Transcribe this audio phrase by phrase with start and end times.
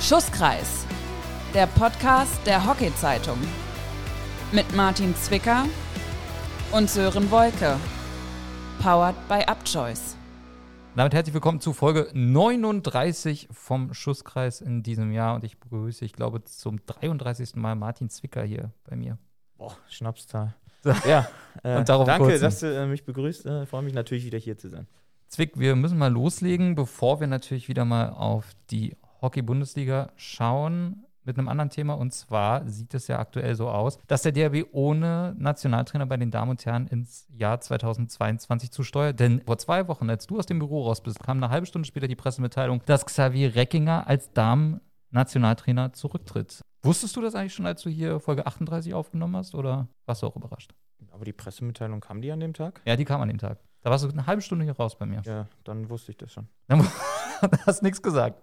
[0.00, 0.86] Schusskreis,
[1.52, 3.36] der Podcast der Hockey-Zeitung.
[4.50, 5.66] Mit Martin Zwicker
[6.72, 7.76] und Sören Wolke.
[8.82, 10.16] Powered by Upchoice.
[10.96, 15.34] Damit herzlich willkommen zu Folge 39 vom Schusskreis in diesem Jahr.
[15.34, 17.56] Und ich begrüße, ich glaube, zum 33.
[17.56, 19.18] Mal Martin Zwicker hier bei mir.
[19.58, 20.54] Boah, Schnapszahl.
[21.06, 21.28] Ja,
[21.62, 22.42] äh, Und darauf danke, kurzen.
[22.42, 23.44] dass du äh, mich begrüßt.
[23.44, 24.86] Äh, freue mich natürlich wieder hier zu sein.
[25.28, 31.38] Zwick, wir müssen mal loslegen, bevor wir natürlich wieder mal auf die Hockey-Bundesliga schauen mit
[31.38, 31.94] einem anderen Thema.
[31.94, 36.30] Und zwar sieht es ja aktuell so aus, dass der DRB ohne Nationaltrainer bei den
[36.30, 39.20] Damen und Herren ins Jahr 2022 zusteuert.
[39.20, 41.86] Denn vor zwei Wochen, als du aus dem Büro raus bist, kam eine halbe Stunde
[41.86, 46.60] später die Pressemitteilung, dass Xavier Reckinger als Damen-Nationaltrainer zurücktritt.
[46.82, 50.26] Wusstest du das eigentlich schon, als du hier Folge 38 aufgenommen hast oder warst du
[50.26, 50.72] auch überrascht?
[51.12, 52.80] Aber die Pressemitteilung kam die an dem Tag?
[52.86, 53.58] Ja, die kam an dem Tag.
[53.82, 55.22] Da warst du eine halbe Stunde hier raus bei mir.
[55.24, 56.48] Ja, dann wusste ich das schon.
[56.68, 56.78] Da
[57.66, 58.40] hast nichts gesagt.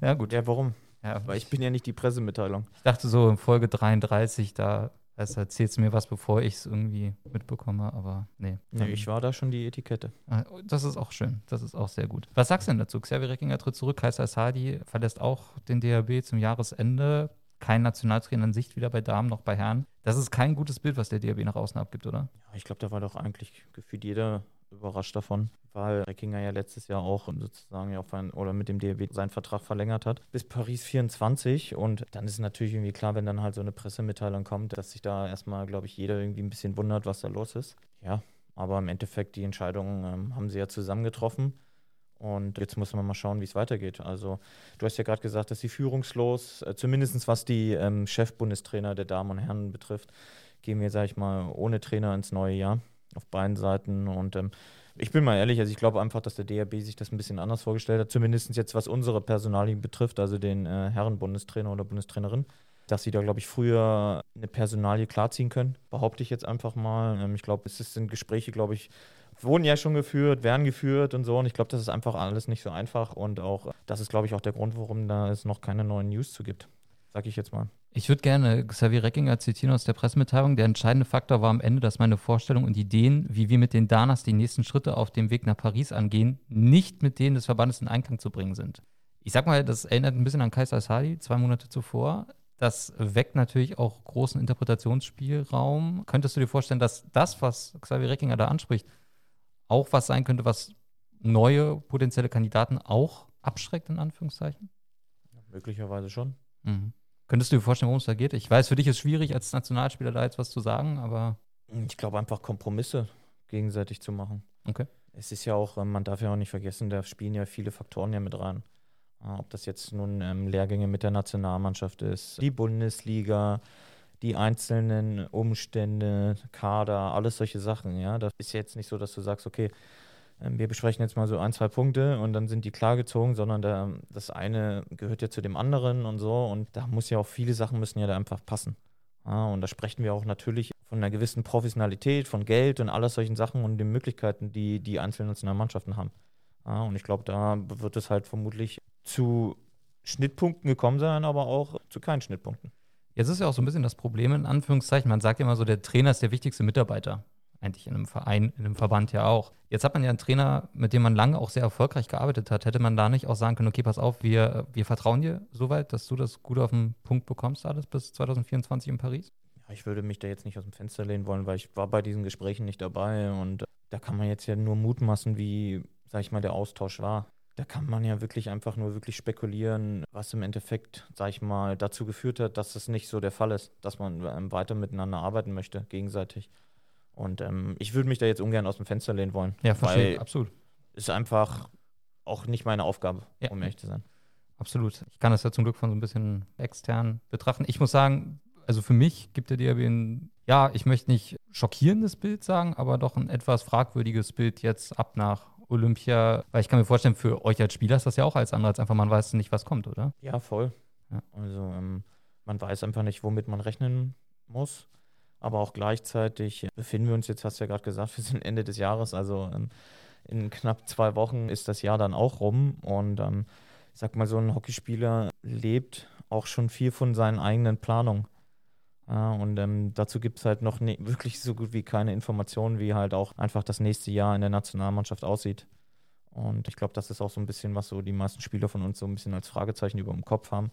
[0.00, 0.32] Ja, gut.
[0.32, 0.74] Ja, warum?
[1.02, 2.66] Ja, Weil ich bin ja nicht die Pressemitteilung.
[2.76, 6.66] Ich dachte so in Folge 33, da weißt erzählst du mir was, bevor ich es
[6.66, 8.58] irgendwie mitbekomme, aber nee.
[8.70, 10.12] Nee, ich war da schon die Etikette.
[10.28, 11.42] Ah, Das ist auch schön.
[11.46, 12.28] Das ist auch sehr gut.
[12.34, 13.00] Was sagst du denn dazu?
[13.00, 17.30] Xavier Reckinger tritt zurück, Kaiser Sadi verlässt auch den DHB zum Jahresende.
[17.58, 19.86] Kein Nationaltrainer in Sicht, weder bei Damen noch bei Herren.
[20.02, 22.28] Das ist kein gutes Bild, was der DHB nach außen abgibt, oder?
[22.48, 26.88] Ja, ich glaube, da war doch eigentlich gefühlt jeder überrascht davon, weil Reckinger ja letztes
[26.88, 30.44] Jahr auch sozusagen ja auf ein, oder mit dem DRB seinen Vertrag verlängert hat bis
[30.44, 34.76] Paris 24 und dann ist natürlich irgendwie klar, wenn dann halt so eine Pressemitteilung kommt,
[34.76, 37.76] dass sich da erstmal, glaube ich, jeder irgendwie ein bisschen wundert, was da los ist.
[38.00, 38.22] Ja,
[38.54, 41.52] aber im Endeffekt die Entscheidung ähm, haben sie ja zusammen getroffen
[42.18, 44.00] und jetzt muss man mal schauen, wie es weitergeht.
[44.00, 44.38] Also
[44.78, 49.06] du hast ja gerade gesagt, dass sie führungslos, äh, zumindest was die ähm, Chefbundestrainer der
[49.06, 50.12] Damen und Herren betrifft,
[50.62, 52.80] gehen wir, sage ich mal, ohne Trainer ins neue Jahr
[53.14, 54.08] auf beiden Seiten.
[54.08, 54.50] Und ähm,
[54.96, 57.38] ich bin mal ehrlich, also ich glaube einfach, dass der DRB sich das ein bisschen
[57.38, 62.46] anders vorgestellt hat, zumindest jetzt was unsere Personalien betrifft, also den äh, Herren-Bundestrainer oder Bundestrainerin,
[62.86, 67.20] dass sie da, glaube ich, früher eine Personalie klarziehen können, behaupte ich jetzt einfach mal.
[67.20, 68.90] Ähm, ich glaube, es sind Gespräche, glaube ich,
[69.40, 71.38] wurden ja schon geführt, werden geführt und so.
[71.38, 73.14] Und ich glaube, das ist einfach alles nicht so einfach.
[73.14, 76.08] Und auch, das ist, glaube ich, auch der Grund, warum da es noch keine neuen
[76.10, 76.68] News zu gibt.
[77.12, 77.68] Sag ich jetzt mal.
[77.92, 80.54] Ich würde gerne Xavier Reckinger zitieren aus der Pressemitteilung.
[80.54, 83.88] Der entscheidende Faktor war am Ende, dass meine Vorstellung und Ideen, wie wir mit den
[83.88, 87.80] Danas die nächsten Schritte auf dem Weg nach Paris angehen, nicht mit denen des Verbandes
[87.80, 88.82] in Einklang zu bringen sind.
[89.22, 92.28] Ich sag mal, das erinnert ein bisschen an Kaiser Sadi, zwei Monate zuvor.
[92.58, 96.04] Das weckt natürlich auch großen Interpretationsspielraum.
[96.06, 98.86] Könntest du dir vorstellen, dass das, was Xavier Reckinger da anspricht,
[99.66, 100.72] auch was sein könnte, was
[101.18, 104.70] neue potenzielle Kandidaten auch abschreckt, in Anführungszeichen?
[105.48, 106.36] Möglicherweise schon.
[106.62, 106.92] Mhm.
[107.30, 108.32] Könntest du dir vorstellen, worum es da geht?
[108.32, 111.38] Ich weiß, für dich ist es schwierig, als Nationalspieler da jetzt was zu sagen, aber
[111.86, 113.06] Ich glaube einfach Kompromisse
[113.46, 114.42] gegenseitig zu machen.
[114.68, 114.88] okay.
[115.12, 117.70] Es ist ja auch, ähm, man darf ja auch nicht vergessen, da spielen ja viele
[117.70, 118.64] Faktoren ja mit rein.
[119.22, 123.60] Äh, Ob das jetzt nun ähm, Lehrgänge mit der Nationalmannschaft ist, die Bundesliga,
[124.22, 128.18] die einzelnen Umstände, Kader, alles solche Sachen, ja.
[128.18, 129.70] Das ist jetzt nicht so, dass du sagst, okay,
[130.42, 133.90] wir besprechen jetzt mal so ein, zwei Punkte und dann sind die klargezogen, sondern da,
[134.10, 137.54] das eine gehört ja zu dem anderen und so und da muss ja auch viele
[137.54, 138.76] Sachen müssen ja da einfach passen.
[139.26, 143.14] Ja, und da sprechen wir auch natürlich von einer gewissen Professionalität, von Geld und alles
[143.14, 146.10] solchen Sachen und den Möglichkeiten, die die einzelnen Nationalmannschaften haben.
[146.66, 149.56] Ja, und ich glaube, da wird es halt vermutlich zu
[150.02, 152.72] Schnittpunkten gekommen sein, aber auch zu keinen Schnittpunkten.
[153.14, 155.56] Jetzt ist ja auch so ein bisschen das Problem, in Anführungszeichen, man sagt ja immer
[155.56, 157.24] so, der Trainer ist der wichtigste Mitarbeiter.
[157.60, 159.52] Eigentlich in einem Verein, in einem Verband ja auch.
[159.68, 162.64] Jetzt hat man ja einen Trainer, mit dem man lange auch sehr erfolgreich gearbeitet hat.
[162.64, 165.92] Hätte man da nicht auch sagen können, okay, pass auf, wir, wir vertrauen dir soweit,
[165.92, 169.32] dass du das gut auf den Punkt bekommst, alles bis 2024 in Paris?
[169.68, 171.86] Ja, ich würde mich da jetzt nicht aus dem Fenster lehnen wollen, weil ich war
[171.86, 176.20] bei diesen Gesprächen nicht dabei und da kann man jetzt ja nur mutmaßen, wie, sag
[176.20, 177.26] ich mal, der Austausch war.
[177.56, 181.76] Da kann man ja wirklich einfach nur wirklich spekulieren, was im Endeffekt, sag ich mal,
[181.76, 185.18] dazu geführt hat, dass es nicht so der Fall ist, dass man ähm, weiter miteinander
[185.18, 186.48] arbeiten möchte, gegenseitig.
[187.20, 189.54] Und ähm, ich würde mich da jetzt ungern aus dem Fenster lehnen wollen.
[189.62, 190.50] Ja, verstehe, absolut.
[190.94, 191.68] ist einfach
[192.24, 193.50] auch nicht meine Aufgabe, Ja.
[193.50, 194.02] um ehrlich zu sein.
[194.56, 195.04] Absolut.
[195.10, 197.64] Ich kann das ja zum Glück von so ein bisschen extern betrachten.
[197.66, 202.16] Ich muss sagen, also für mich gibt der DRB ein, ja, ich möchte nicht schockierendes
[202.16, 206.44] Bild sagen, aber doch ein etwas fragwürdiges Bild jetzt ab nach Olympia.
[206.52, 208.80] Weil ich kann mir vorstellen, für euch als Spieler ist das ja auch als als
[208.80, 210.12] einfach man weiß nicht, was kommt, oder?
[210.20, 210.72] Ja, voll.
[211.10, 211.22] Ja.
[211.32, 212.02] Also ähm,
[212.44, 214.14] man weiß einfach nicht, womit man rechnen
[214.46, 214.88] muss.
[215.40, 218.64] Aber auch gleichzeitig befinden wir uns jetzt, hast du ja gerade gesagt, wir sind Ende
[218.64, 219.14] des Jahres.
[219.14, 219.70] Also ähm,
[220.28, 222.76] in knapp zwei Wochen ist das Jahr dann auch rum.
[222.82, 223.46] Und ähm,
[223.92, 228.26] ich sag mal, so ein Hockeyspieler lebt auch schon viel von seinen eigenen Planungen.
[229.08, 232.78] Ja, und ähm, dazu gibt es halt noch ne wirklich so gut wie keine Informationen,
[232.78, 235.66] wie halt auch einfach das nächste Jahr in der Nationalmannschaft aussieht.
[236.30, 238.82] Und ich glaube, das ist auch so ein bisschen, was so die meisten Spieler von
[238.82, 240.70] uns so ein bisschen als Fragezeichen über dem Kopf haben.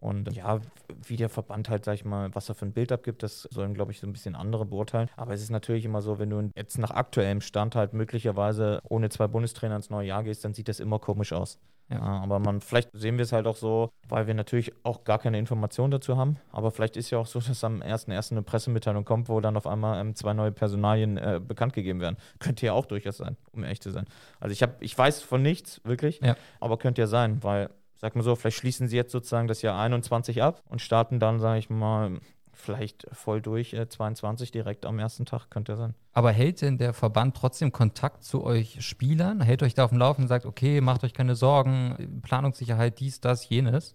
[0.00, 0.60] Und ja,
[1.06, 3.74] wie der Verband halt, sag ich mal, was er für ein Bild abgibt, das sollen,
[3.74, 5.08] glaube ich, so ein bisschen andere beurteilen.
[5.16, 9.10] Aber es ist natürlich immer so, wenn du jetzt nach aktuellem Stand halt möglicherweise ohne
[9.10, 11.58] zwei Bundestrainer ins neue Jahr gehst, dann sieht das immer komisch aus.
[11.90, 15.18] Ja, aber man, vielleicht sehen wir es halt auch so, weil wir natürlich auch gar
[15.18, 16.36] keine Informationen dazu haben.
[16.52, 18.30] Aber vielleicht ist ja auch so, dass am 1.1.
[18.30, 22.16] eine Pressemitteilung kommt, wo dann auf einmal ähm, zwei neue Personalien äh, bekannt gegeben werden.
[22.38, 24.06] Könnte ja auch durchaus sein, um ehrlich zu sein.
[24.38, 26.36] Also ich habe, ich weiß von nichts, wirklich, ja.
[26.60, 27.70] aber könnte ja sein, weil
[28.00, 31.38] sag mal so, vielleicht schließen sie jetzt sozusagen das Jahr 21 ab und starten dann,
[31.38, 32.20] sage ich mal,
[32.52, 35.94] vielleicht voll durch äh, 22 direkt am ersten Tag, könnte ja sein.
[36.12, 39.40] Aber hält denn der Verband trotzdem Kontakt zu euch Spielern?
[39.42, 43.20] Hält euch da auf dem Laufen und sagt, okay, macht euch keine Sorgen, Planungssicherheit, dies,
[43.20, 43.94] das, jenes?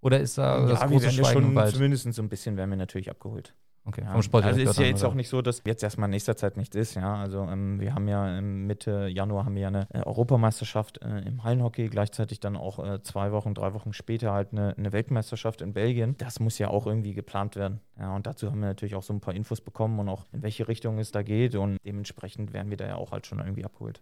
[0.00, 2.70] Oder ist da ja, das große wir werden Schweigen schon Zumindest so ein bisschen werden
[2.70, 3.54] wir natürlich abgeholt.
[3.86, 4.44] Okay, ja, vom Sport.
[4.44, 6.94] Also ist ja jetzt auch nicht so, dass jetzt erstmal in nächster Zeit nichts ist.
[6.94, 11.18] Ja, also ähm, wir haben ja Mitte Januar haben wir ja eine äh, Europameisterschaft äh,
[11.20, 15.60] im Hallenhockey, gleichzeitig dann auch äh, zwei Wochen, drei Wochen später halt eine, eine, Weltmeisterschaft
[15.60, 16.16] in Belgien.
[16.16, 17.80] Das muss ja auch irgendwie geplant werden.
[17.98, 20.42] Ja, und dazu haben wir natürlich auch so ein paar Infos bekommen und auch in
[20.42, 23.66] welche Richtung es da geht und dementsprechend werden wir da ja auch halt schon irgendwie
[23.66, 24.00] abgeholt.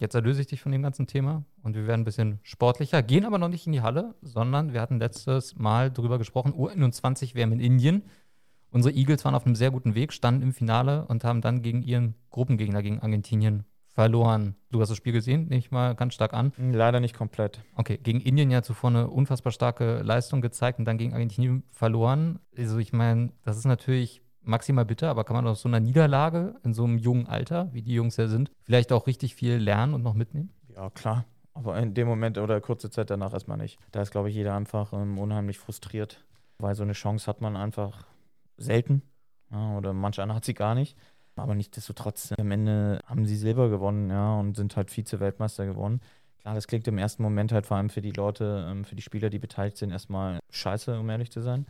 [0.00, 3.26] Jetzt erlöse ich dich von dem ganzen Thema und wir werden ein bisschen sportlicher, gehen
[3.26, 7.52] aber noch nicht in die Halle, sondern wir hatten letztes Mal darüber gesprochen, U21 WM
[7.52, 8.04] in Indien.
[8.70, 11.82] Unsere Eagles waren auf einem sehr guten Weg, standen im Finale und haben dann gegen
[11.82, 14.54] ihren Gruppengegner, gegen Argentinien, verloren.
[14.70, 16.52] Du hast das Spiel gesehen, nehme ich mal ganz stark an.
[16.56, 17.60] Leider nicht komplett.
[17.74, 22.38] Okay, gegen Indien ja zuvor eine unfassbar starke Leistung gezeigt und dann gegen Argentinien verloren.
[22.56, 26.54] Also ich meine, das ist natürlich maximal bitter, aber kann man aus so einer Niederlage
[26.62, 29.94] in so einem jungen Alter, wie die Jungs ja sind, vielleicht auch richtig viel lernen
[29.94, 30.50] und noch mitnehmen?
[30.74, 31.24] Ja, klar.
[31.52, 33.78] Aber in dem Moment oder kurze Zeit danach erstmal nicht.
[33.90, 36.24] Da ist, glaube ich, jeder einfach ähm, unheimlich frustriert,
[36.58, 38.06] weil so eine Chance hat man einfach
[38.60, 39.02] selten.
[39.50, 40.96] Ja, oder manch einer hat sie gar nicht.
[41.36, 46.00] Aber nichtsdestotrotz, am Ende haben sie Silber gewonnen, ja, und sind halt Vize-Weltmeister geworden.
[46.40, 49.02] Klar, das klingt im ersten Moment halt vor allem für die Leute, ähm, für die
[49.02, 51.66] Spieler, die beteiligt sind, erstmal scheiße, um ehrlich zu sein.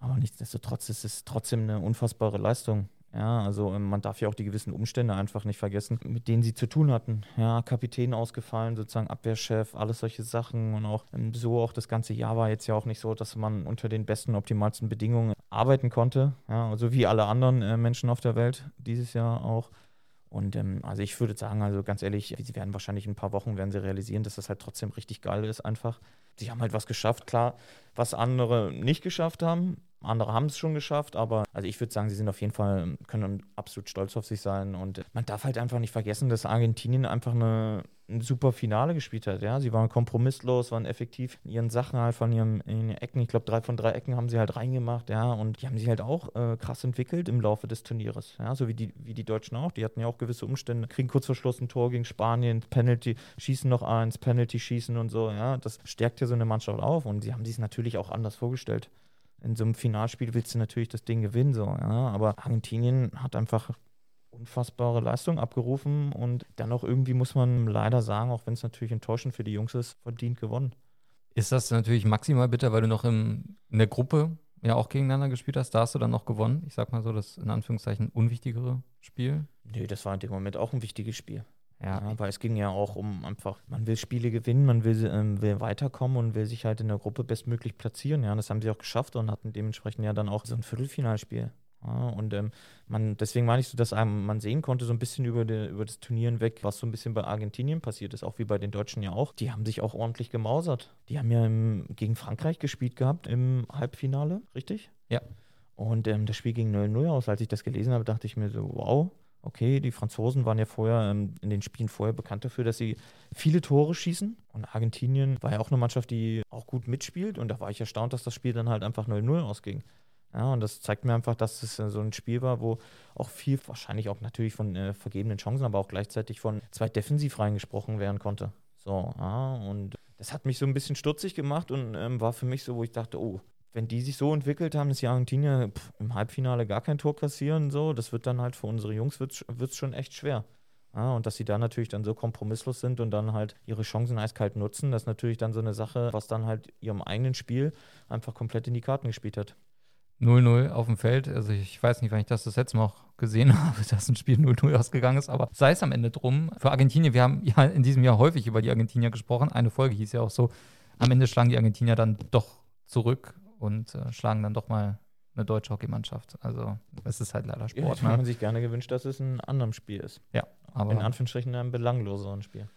[0.00, 2.88] Aber nichtsdestotrotz ist es trotzdem eine unfassbare Leistung.
[3.12, 6.42] Ja, also ähm, man darf ja auch die gewissen Umstände einfach nicht vergessen, mit denen
[6.42, 7.22] sie zu tun hatten.
[7.36, 12.12] Ja, Kapitän ausgefallen, sozusagen Abwehrchef, alles solche Sachen und auch ähm, so auch das ganze
[12.12, 15.90] Jahr war jetzt ja auch nicht so, dass man unter den besten, optimalsten Bedingungen arbeiten
[15.90, 16.34] konnte.
[16.48, 19.70] Ja, also wie alle anderen äh, Menschen auf der Welt dieses Jahr auch.
[20.30, 23.32] Und ähm, also ich würde sagen, also ganz ehrlich, sie werden wahrscheinlich in ein paar
[23.32, 26.00] Wochen werden sie realisieren, dass das halt trotzdem richtig geil ist einfach.
[26.38, 27.56] Sie haben halt was geschafft, klar,
[27.94, 29.78] was andere nicht geschafft haben.
[30.00, 32.96] Andere haben es schon geschafft, aber also ich würde sagen, sie sind auf jeden Fall,
[33.08, 34.74] können absolut stolz auf sich sein.
[34.74, 39.26] Und man darf halt einfach nicht vergessen, dass Argentinien einfach eine, ein super Finale gespielt
[39.26, 39.42] hat.
[39.42, 43.20] Ja, sie waren kompromisslos, waren effektiv in ihren Sachen halt von ihren, ihren Ecken.
[43.20, 45.88] Ich glaube, drei von drei Ecken haben sie halt reingemacht, ja, und die haben sich
[45.88, 48.36] halt auch äh, krass entwickelt im Laufe des Turnieres.
[48.38, 49.72] Ja, so wie die, wie die Deutschen auch.
[49.72, 53.16] Die hatten ja auch gewisse Umstände, kriegen kurz vor Schluss ein Tor gegen Spanien, Penalty,
[53.36, 55.30] schießen noch eins, Penalty schießen und so.
[55.30, 58.36] Ja, das stärkt ja so eine Mannschaft auf und sie haben sich natürlich auch anders
[58.36, 58.90] vorgestellt
[59.40, 62.08] in so einem Finalspiel willst du natürlich das Ding gewinnen, so, ja.
[62.08, 63.70] Aber Argentinien hat einfach
[64.38, 68.92] unfassbare Leistung abgerufen und dann auch irgendwie muss man leider sagen, auch wenn es natürlich
[68.92, 70.74] enttäuschend für die Jungs ist, verdient gewonnen.
[71.34, 75.28] Ist das natürlich maximal bitter, weil du noch im, in der Gruppe ja auch gegeneinander
[75.28, 76.64] gespielt hast, da hast du dann noch gewonnen.
[76.66, 79.44] Ich sag mal so, das in Anführungszeichen unwichtigere Spiel.
[79.64, 81.44] Nee, das war in dem Moment auch ein wichtiges Spiel.
[81.80, 85.06] Ja, ja, weil es ging ja auch um einfach, man will Spiele gewinnen, man will,
[85.06, 88.24] ähm, will weiterkommen und will sich halt in der Gruppe bestmöglich platzieren.
[88.24, 91.52] Ja, das haben sie auch geschafft und hatten dementsprechend ja dann auch so ein Viertelfinalspiel.
[91.84, 92.50] Ja, und ähm,
[92.88, 95.84] man, deswegen meine ich so, dass man sehen konnte, so ein bisschen über, die, über
[95.84, 98.70] das Turnier hinweg, was so ein bisschen bei Argentinien passiert ist, auch wie bei den
[98.70, 99.32] Deutschen ja auch.
[99.32, 100.94] Die haben sich auch ordentlich gemausert.
[101.08, 104.90] Die haben ja im, gegen Frankreich gespielt gehabt im Halbfinale, richtig?
[105.08, 105.20] Ja.
[105.76, 107.28] Und ähm, das Spiel ging 0-0 aus.
[107.28, 110.64] Als ich das gelesen habe, dachte ich mir so, wow, okay, die Franzosen waren ja
[110.64, 112.96] vorher ähm, in den Spielen vorher bekannt dafür, dass sie
[113.32, 114.36] viele Tore schießen.
[114.52, 117.38] Und Argentinien war ja auch eine Mannschaft, die auch gut mitspielt.
[117.38, 119.84] Und da war ich erstaunt, dass das Spiel dann halt einfach 0-0 ausging.
[120.34, 122.78] Ja, und das zeigt mir einfach, dass es so ein Spiel war, wo
[123.14, 127.54] auch viel, wahrscheinlich auch natürlich von äh, vergebenen Chancen, aber auch gleichzeitig von zwei Defensivreihen
[127.54, 128.52] gesprochen werden konnte.
[128.76, 132.46] So, ja, und das hat mich so ein bisschen stutzig gemacht und ähm, war für
[132.46, 133.40] mich so, wo ich dachte, oh,
[133.72, 137.16] wenn die sich so entwickelt haben, dass die Argentinier pff, im Halbfinale gar kein Tor
[137.16, 140.44] kassieren, so, das wird dann halt für unsere Jungs wird es schon echt schwer.
[140.94, 144.18] Ja, und dass sie da natürlich dann so kompromisslos sind und dann halt ihre Chancen
[144.18, 147.72] eiskalt nutzen, das ist natürlich dann so eine Sache, was dann halt ihrem eigenen Spiel
[148.08, 149.54] einfach komplett in die Karten gespielt hat.
[150.20, 151.28] 0-0 auf dem Feld.
[151.28, 154.38] Also ich weiß nicht, wann ich das das letzte Mal gesehen habe, dass ein Spiel
[154.38, 156.50] 0-0 ausgegangen ist, aber sei es am Ende drum.
[156.58, 159.50] Für Argentinien, wir haben ja in diesem Jahr häufig über die Argentinier gesprochen.
[159.50, 160.50] Eine Folge hieß ja auch so,
[160.98, 164.98] am Ende schlagen die Argentinier dann doch zurück und äh, schlagen dann doch mal
[165.34, 166.36] eine deutsche Hockeymannschaft.
[166.40, 168.02] Also es ist halt leider Sport.
[168.02, 168.16] Ja, ne?
[168.16, 170.20] man sich gerne gewünscht, dass es ein anderes Spiel ist.
[170.32, 172.68] Ja, aber in Anführungsstrichen ein belangloseren Spiel.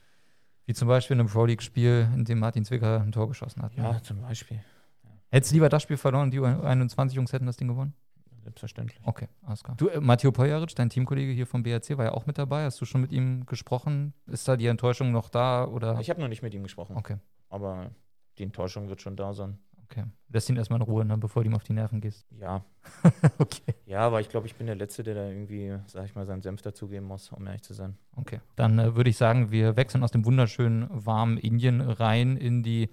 [0.66, 3.74] Wie zum Beispiel in einem Pro League-Spiel, in dem Martin Zwicker ein Tor geschossen hat.
[3.74, 4.02] Ja, ne?
[4.04, 4.60] zum Beispiel.
[5.32, 7.94] Hättest du lieber das Spiel verloren und die 21 Jungs hätten das Ding gewonnen?
[8.44, 9.00] Selbstverständlich.
[9.06, 9.78] Okay, alles klar.
[9.78, 12.66] Du, äh, Matteo Pojaric, dein Teamkollege hier vom BRC, war ja auch mit dabei.
[12.66, 14.14] Hast du schon mit ihm gesprochen?
[14.28, 15.66] Ist da die Enttäuschung noch da?
[15.66, 16.00] Oder?
[16.00, 17.18] Ich habe noch nicht mit ihm gesprochen, Okay,
[17.50, 17.92] aber
[18.40, 19.60] die Enttäuschung wird schon da sein.
[19.84, 20.06] okay.
[20.30, 22.26] Lässt ihn erstmal in Ruhe, ne, bevor du ihm auf die Nerven gehst.
[22.32, 22.66] Ja,
[23.38, 23.76] okay.
[23.86, 26.42] ja, aber ich glaube, ich bin der Letzte, der da irgendwie, sag ich mal, seinen
[26.42, 27.96] Senf dazugeben muss, um ehrlich zu sein.
[28.16, 28.40] Okay.
[28.56, 32.90] Dann äh, würde ich sagen, wir wechseln aus dem wunderschönen warmen Indien rein in die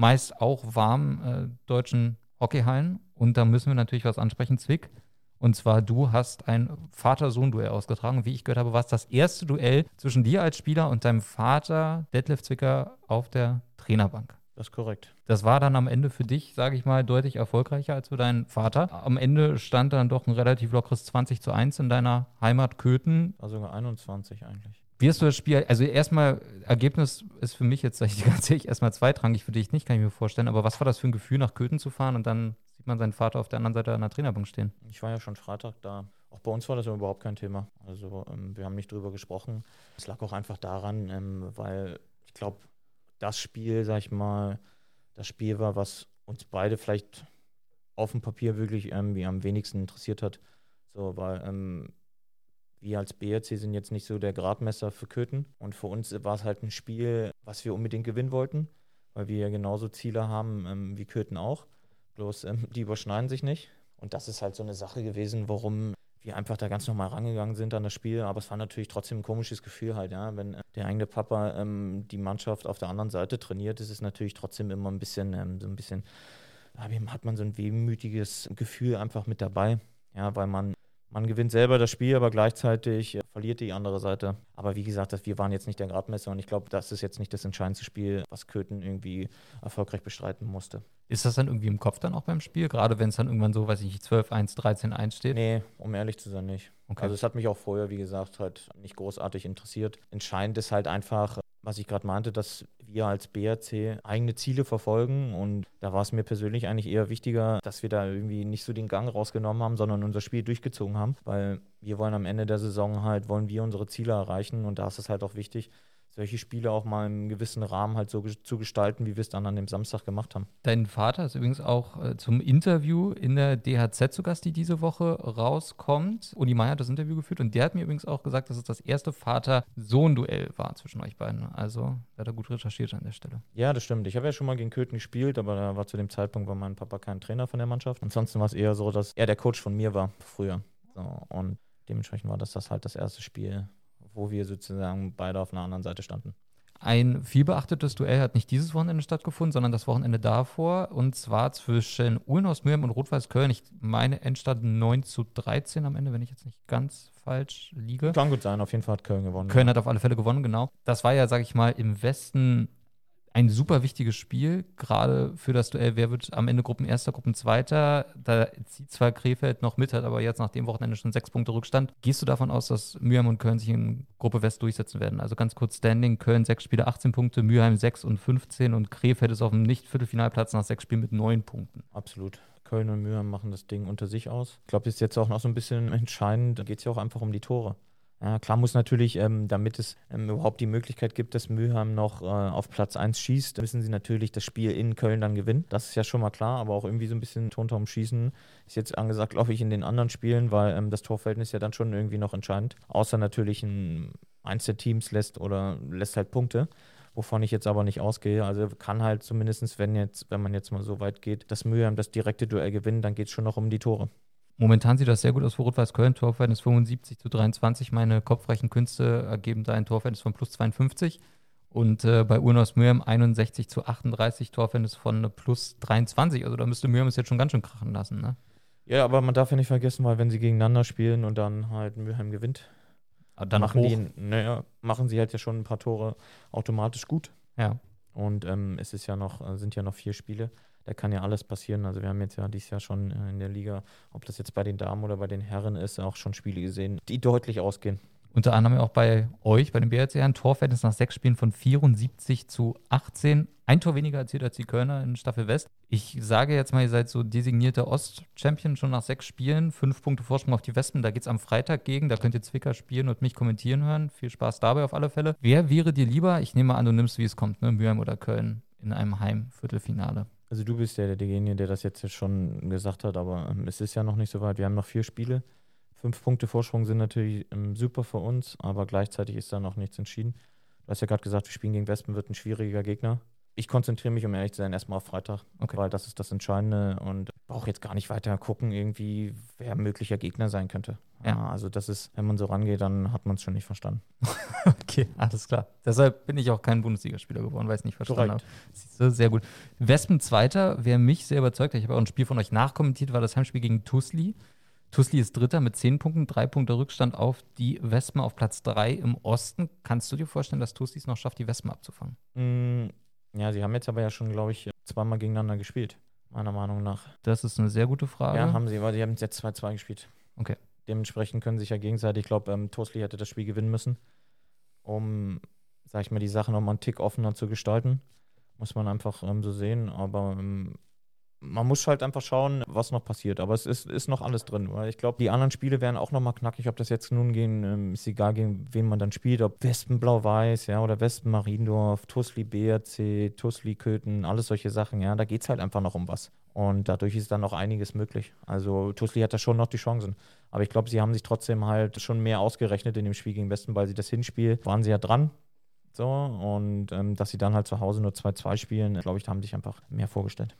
[0.00, 2.98] meist auch warmen äh, deutschen Hockeyhallen.
[3.14, 4.90] Und da müssen wir natürlich was ansprechen, Zwick.
[5.38, 8.24] Und zwar, du hast ein Vater-Sohn-Duell ausgetragen.
[8.24, 11.20] Wie ich gehört habe, war es das erste Duell zwischen dir als Spieler und deinem
[11.20, 14.34] Vater, Detlef Zwicker, auf der Trainerbank.
[14.56, 15.14] Das ist korrekt.
[15.26, 18.44] Das war dann am Ende für dich, sage ich mal, deutlich erfolgreicher als für deinen
[18.46, 19.04] Vater.
[19.04, 23.34] Am Ende stand dann doch ein relativ lockeres 20 zu 1 in deiner Heimat Köthen.
[23.40, 24.79] Sogar 21 eigentlich.
[25.00, 28.26] Wie hast du das Spiel, also erstmal, Ergebnis ist für mich jetzt, sag ich dir
[28.30, 30.46] ganz ehrlich, erstmal zweitrangig, für dich nicht, kann ich mir vorstellen.
[30.46, 32.98] Aber was war das für ein Gefühl, nach Köthen zu fahren und dann sieht man
[32.98, 34.74] seinen Vater auf der anderen Seite an der Trainerbank stehen?
[34.90, 36.04] Ich war ja schon Freitag da.
[36.28, 37.66] Auch bei uns war das überhaupt kein Thema.
[37.86, 39.64] Also ähm, wir haben nicht drüber gesprochen.
[39.96, 42.58] Es lag auch einfach daran, ähm, weil ich glaube,
[43.18, 44.60] das Spiel, sag ich mal,
[45.14, 47.26] das Spiel war, was uns beide vielleicht
[47.96, 50.40] auf dem Papier wirklich irgendwie am wenigsten interessiert hat.
[50.92, 51.92] So, weil ähm,
[52.80, 55.46] wir als BRC sind jetzt nicht so der Gradmesser für Köthen.
[55.58, 58.68] Und für uns war es halt ein Spiel, was wir unbedingt gewinnen wollten,
[59.14, 61.66] weil wir ja genauso Ziele haben ähm, wie Köthen auch.
[62.14, 63.70] Bloß ähm, die überschneiden sich nicht.
[63.96, 67.54] Und das ist halt so eine Sache gewesen, warum wir einfach da ganz normal rangegangen
[67.54, 68.22] sind an das Spiel.
[68.22, 70.34] Aber es war natürlich trotzdem ein komisches Gefühl halt, ja.
[70.36, 74.00] Wenn äh, der eigene Papa ähm, die Mannschaft auf der anderen Seite trainiert, ist es
[74.00, 76.04] natürlich trotzdem immer ein bisschen, ähm, so ein bisschen,
[76.76, 79.80] hat man so ein wehmütiges Gefühl einfach mit dabei.
[80.14, 80.74] Ja, weil man,
[81.10, 84.36] man gewinnt selber das Spiel, aber gleichzeitig äh, verliert die andere Seite.
[84.56, 87.18] Aber wie gesagt, wir waren jetzt nicht der Gradmesser und ich glaube, das ist jetzt
[87.18, 89.28] nicht das entscheidendste Spiel, was Köthen irgendwie
[89.62, 90.82] erfolgreich bestreiten musste.
[91.08, 92.68] Ist das dann irgendwie im Kopf dann auch beim Spiel?
[92.68, 95.34] Gerade wenn es dann irgendwann so, weiß ich nicht, 12, 1, 13, 1 steht?
[95.34, 96.70] Nee, um ehrlich zu sein, nicht.
[96.88, 97.02] Okay.
[97.02, 99.98] Also es hat mich auch vorher, wie gesagt, halt nicht großartig interessiert.
[100.12, 105.34] Entscheidend ist halt einfach, was ich gerade meinte, dass wir als BRC eigene Ziele verfolgen.
[105.34, 108.72] Und da war es mir persönlich eigentlich eher wichtiger, dass wir da irgendwie nicht so
[108.72, 112.58] den Gang rausgenommen haben, sondern unser Spiel durchgezogen haben, weil wir wollen am Ende der
[112.58, 114.64] Saison halt, wollen wir unsere Ziele erreichen.
[114.64, 115.70] Und da ist es halt auch wichtig,
[116.10, 119.46] solche Spiele auch mal im gewissen Rahmen halt so zu gestalten, wie wir es dann
[119.46, 120.46] an dem Samstag gemacht haben.
[120.62, 124.80] Dein Vater ist übrigens auch äh, zum Interview in der DHZ zu Gast, die diese
[124.80, 126.32] Woche rauskommt.
[126.34, 128.64] Uli Meier hat das Interview geführt und der hat mir übrigens auch gesagt, dass es
[128.64, 131.46] das erste Vater-Sohn-Duell war zwischen euch beiden.
[131.52, 133.42] Also hat er gut recherchiert an der Stelle.
[133.54, 134.06] Ja, das stimmt.
[134.06, 136.54] Ich habe ja schon mal gegen Köthen gespielt, aber da war zu dem Zeitpunkt war
[136.54, 138.02] mein Papa kein Trainer von der Mannschaft.
[138.02, 140.62] Ansonsten war es eher so, dass er der Coach von mir war früher.
[140.94, 143.68] So, und dementsprechend war das, das halt das erste Spiel,
[144.14, 146.34] wo wir sozusagen beide auf einer anderen Seite standen.
[146.82, 150.92] Ein vielbeachtetes Duell hat nicht dieses Wochenende stattgefunden, sondern das Wochenende davor.
[150.92, 153.50] Und zwar zwischen Ulnhaus Mülheim und Rot-Weiß Köln.
[153.50, 158.12] Ich meine Endstand 9 zu 13 am Ende, wenn ich jetzt nicht ganz falsch liege.
[158.12, 159.50] Kann gut sein, auf jeden Fall hat Köln gewonnen.
[159.50, 160.70] Köln hat auf alle Fälle gewonnen, genau.
[160.84, 162.68] Das war ja, sag ich mal, im Westen
[163.32, 168.06] ein super wichtiges Spiel, gerade für das Duell, wer wird am Ende Gruppenerster, Gruppenzweiter.
[168.16, 171.52] Da zieht zwar Krefeld noch mit, hat aber jetzt nach dem Wochenende schon sechs Punkte
[171.52, 171.94] Rückstand.
[172.02, 175.20] Gehst du davon aus, dass Mülheim und Köln sich in Gruppe West durchsetzen werden?
[175.20, 179.30] Also ganz kurz Standing, Köln sechs Spiele, 18 Punkte, Mülheim 6 und 15 und Krefeld
[179.30, 181.84] ist auf dem Nicht-Viertelfinalplatz nach sechs Spielen mit neun Punkten.
[181.92, 182.40] Absolut.
[182.64, 184.58] Köln und Mülheim machen das Ding unter sich aus.
[184.62, 186.58] Ich glaube, das ist jetzt auch noch so ein bisschen entscheidend.
[186.58, 187.76] Da geht es ja auch einfach um die Tore.
[188.22, 192.20] Ja, klar muss natürlich, ähm, damit es ähm, überhaupt die Möglichkeit gibt, dass Mülheim noch
[192.20, 195.64] äh, auf Platz 1 schießt, müssen sie natürlich das Spiel in Köln dann gewinnen.
[195.70, 198.32] Das ist ja schon mal klar, aber auch irgendwie so ein bisschen Tontaum schießen
[198.66, 201.72] ist jetzt angesagt, glaube ich, in den anderen Spielen, weil ähm, das Torverhältnis ja dann
[201.72, 202.76] schon irgendwie noch entscheidend.
[202.88, 204.12] Außer natürlich ein,
[204.42, 206.68] eins der Teams lässt oder lässt halt Punkte.
[207.14, 208.44] Wovon ich jetzt aber nicht ausgehe.
[208.44, 211.96] Also kann halt zumindest, wenn jetzt, wenn man jetzt mal so weit geht, dass Mülheim
[211.96, 214.10] das direkte Duell gewinnt, dann geht es schon noch um die Tore.
[214.60, 216.14] Momentan sieht das sehr gut aus für Rot-Weiß Köln.
[216.14, 217.92] Torverhältnis 75 zu 23.
[217.92, 221.18] Meine kopfreichen Künste ergeben da ein Torverhältnis von plus 52.
[221.70, 226.44] Und äh, bei Urnos Mürm 61 zu 38 Torverhältnis von plus 23.
[226.44, 228.20] Also da müsste Mürm es jetzt schon ganz schön krachen lassen.
[228.20, 228.36] Ne?
[228.84, 231.96] Ja, aber man darf ja nicht vergessen, weil wenn sie gegeneinander spielen und dann halt
[231.96, 232.68] Mülheim gewinnt,
[233.36, 233.88] Aber Dann machen, hoch.
[233.88, 236.16] die, naja, machen sie halt ja schon ein paar Tore
[236.52, 237.30] automatisch gut.
[237.56, 237.78] Ja.
[238.12, 240.50] Und ähm, es ist ja noch, äh, sind ja noch vier Spiele.
[240.84, 241.84] Da kann ja alles passieren.
[241.84, 243.82] Also wir haben jetzt ja dieses Jahr schon äh, in der Liga,
[244.12, 246.98] ob das jetzt bei den Damen oder bei den Herren ist, auch schon Spiele gesehen,
[247.08, 248.00] die deutlich ausgehen.
[248.32, 252.46] Unter anderem auch bei euch, bei den BRC, ein Torverhältnis nach sechs Spielen von 74
[252.46, 253.48] zu 18.
[253.66, 255.68] Ein Tor weniger erzielt als die Kölner in Staffel West.
[255.88, 259.72] Ich sage jetzt mal, ihr seid so designierter Ost-Champion schon nach sechs Spielen.
[259.72, 261.02] Fünf Punkte Vorsprung auf die Wespen.
[261.02, 262.08] Da geht es am Freitag gegen.
[262.08, 264.10] Da könnt ihr Zwicker spielen und mich kommentieren hören.
[264.10, 265.36] Viel Spaß dabei auf alle Fälle.
[265.40, 266.40] Wer wäre dir lieber?
[266.40, 267.72] Ich nehme an, du nimmst, wie es kommt, ne?
[267.72, 270.26] Mülheim oder Köln in einem Heimviertelfinale.
[270.50, 273.94] Also du bist ja derjenige, der das jetzt schon gesagt hat, aber ähm, es ist
[273.94, 274.58] ja noch nicht so weit.
[274.58, 275.44] Wir haben noch vier Spiele.
[275.94, 279.96] Fünf Punkte Vorsprung sind natürlich ähm, super für uns, aber gleichzeitig ist da noch nichts
[279.98, 280.34] entschieden.
[280.86, 283.20] Du hast ja gerade gesagt, wir spielen gegen Wespen, wird ein schwieriger Gegner.
[283.54, 285.76] Ich konzentriere mich, um ehrlich zu sein, erstmal auf Freitag, okay.
[285.76, 290.16] weil das ist das Entscheidende und brauche jetzt gar nicht weiter gucken, irgendwie, wer möglicher
[290.18, 290.98] Gegner sein könnte.
[291.24, 291.50] Ja.
[291.50, 294.00] also das ist, wenn man so rangeht, dann hat man es schon nicht verstanden.
[294.64, 295.66] okay, alles klar.
[295.84, 298.40] Deshalb bin ich auch kein Bundesligaspieler geworden, weil ich es nicht verstanden
[298.98, 299.10] habe.
[299.10, 299.42] Sehr gut.
[299.80, 303.12] Wespen Zweiter, wer mich sehr überzeugt hat, ich habe auch ein Spiel von euch nachkommentiert,
[303.12, 304.36] war das Heimspiel gegen Tusli.
[304.92, 308.92] Tusli ist Dritter mit 10 Punkten, drei Punkte Rückstand auf die Wespen auf Platz 3
[308.92, 309.68] im Osten.
[309.82, 312.16] Kannst du dir vorstellen, dass Tusli es noch schafft, die Wespen abzufangen?
[312.34, 312.90] Mm,
[313.38, 315.98] ja, sie haben jetzt aber ja schon, glaube ich, zweimal gegeneinander gespielt,
[316.30, 317.08] meiner Meinung nach.
[317.22, 318.38] Das ist eine sehr gute Frage.
[318.38, 320.08] Ja, haben sie, weil sie haben jetzt 2-2 gespielt.
[320.36, 320.56] Okay.
[320.88, 323.96] Dementsprechend können sich ja gegenseitig, ich glaube, ähm, Tusli hätte das Spiel gewinnen müssen,
[324.82, 325.40] um,
[325.86, 328.00] sag ich mal, die Sache nochmal einen Tick offener zu gestalten.
[328.58, 329.88] Muss man einfach ähm, so sehen.
[329.88, 330.74] Aber ähm,
[331.40, 333.40] man muss halt einfach schauen, was noch passiert.
[333.40, 334.68] Aber es ist, ist noch alles drin.
[334.72, 336.68] Weil ich glaube, die anderen Spiele werden auch nochmal knackig.
[336.68, 339.40] Ob das jetzt nun gehen, ähm, ist egal, gegen wen man dann spielt.
[339.40, 345.14] Ob Wespen Blau-Weiß, ja, oder Wespen Mariendorf, Tusli BRC, Tusli Köthen, alles solche Sachen, ja.
[345.14, 346.30] Da geht es halt einfach noch um was.
[346.52, 348.34] Und dadurch ist dann noch einiges möglich.
[348.44, 350.16] Also Tusli hat da schon noch die Chancen.
[350.50, 353.50] Aber ich glaube, sie haben sich trotzdem halt schon mehr ausgerechnet in dem Spiel gegen
[353.50, 355.30] Westen, weil sie das Hinspiel waren sie ja dran.
[355.92, 359.30] So, und ähm, dass sie dann halt zu Hause nur 2-2 spielen, glaube ich, da
[359.30, 360.56] haben sich einfach mehr vorgestellt.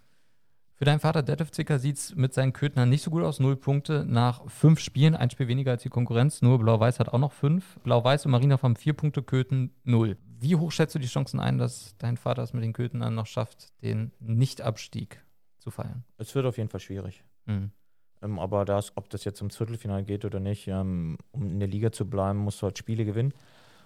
[0.81, 3.39] Für deinen Vater Detlef Zicker sieht es mit seinen Köthnern nicht so gut aus.
[3.39, 6.41] Null Punkte nach fünf Spielen, ein Spiel weniger als die Konkurrenz.
[6.41, 7.79] Nur Blau-Weiß hat auch noch fünf.
[7.81, 10.17] Blau-Weiß und Marina haben vier Punkte, Köthen null.
[10.39, 13.27] Wie hoch schätzt du die Chancen ein, dass dein Vater es mit den Köthnern noch
[13.27, 15.23] schafft, den Nichtabstieg
[15.59, 16.03] zu feiern?
[16.17, 17.25] Es wird auf jeden Fall schwierig.
[17.45, 17.73] Mhm.
[18.23, 21.69] Ähm, aber das, ob das jetzt ums Viertelfinale geht oder nicht, ähm, um in der
[21.69, 23.35] Liga zu bleiben, musst du halt Spiele gewinnen.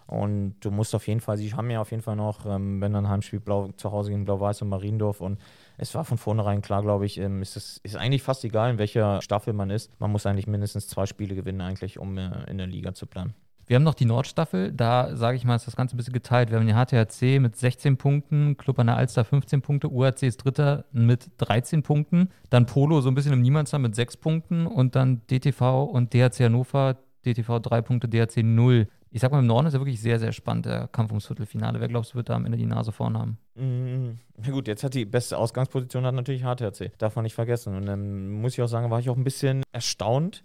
[0.07, 2.93] Und du musst auf jeden Fall, sie haben ja auf jeden Fall noch, ähm, wenn
[2.93, 5.21] dann Heimspiel Blau, zu Hause gegen Blau-Weiß und Mariendorf.
[5.21, 5.41] Und
[5.77, 8.79] es war von vornherein klar, glaube ich, ähm, ist es ist eigentlich fast egal, in
[8.79, 9.91] welcher Staffel man ist.
[10.01, 13.35] Man muss eigentlich mindestens zwei Spiele gewinnen, eigentlich, um äh, in der Liga zu bleiben.
[13.67, 16.51] Wir haben noch die Nordstaffel, da sage ich mal, ist das Ganze ein bisschen geteilt.
[16.51, 20.45] Wir haben den HTHC mit 16 Punkten, Club an der Alster 15 Punkte, UAC ist
[20.45, 24.95] Dritter mit 13 Punkten, dann Polo so ein bisschen im Niemandsland mit 6 Punkten und
[24.97, 29.69] dann DTV und DHC Hannover, DTV 3 Punkte, DHC 0 ich sag mal, im Norden
[29.69, 31.79] ist ja wirklich sehr, sehr spannend, der Kampf ums Viertelfinale.
[31.79, 33.39] Wer glaubst du, wird da am Ende die Nase vorn haben?
[33.55, 34.19] Mhm.
[34.39, 36.99] Na gut, jetzt hat die beste Ausgangsposition hat natürlich HTRC.
[36.99, 37.77] Darf man nicht vergessen.
[37.77, 40.43] Und dann muss ich auch sagen, war ich auch ein bisschen erstaunt,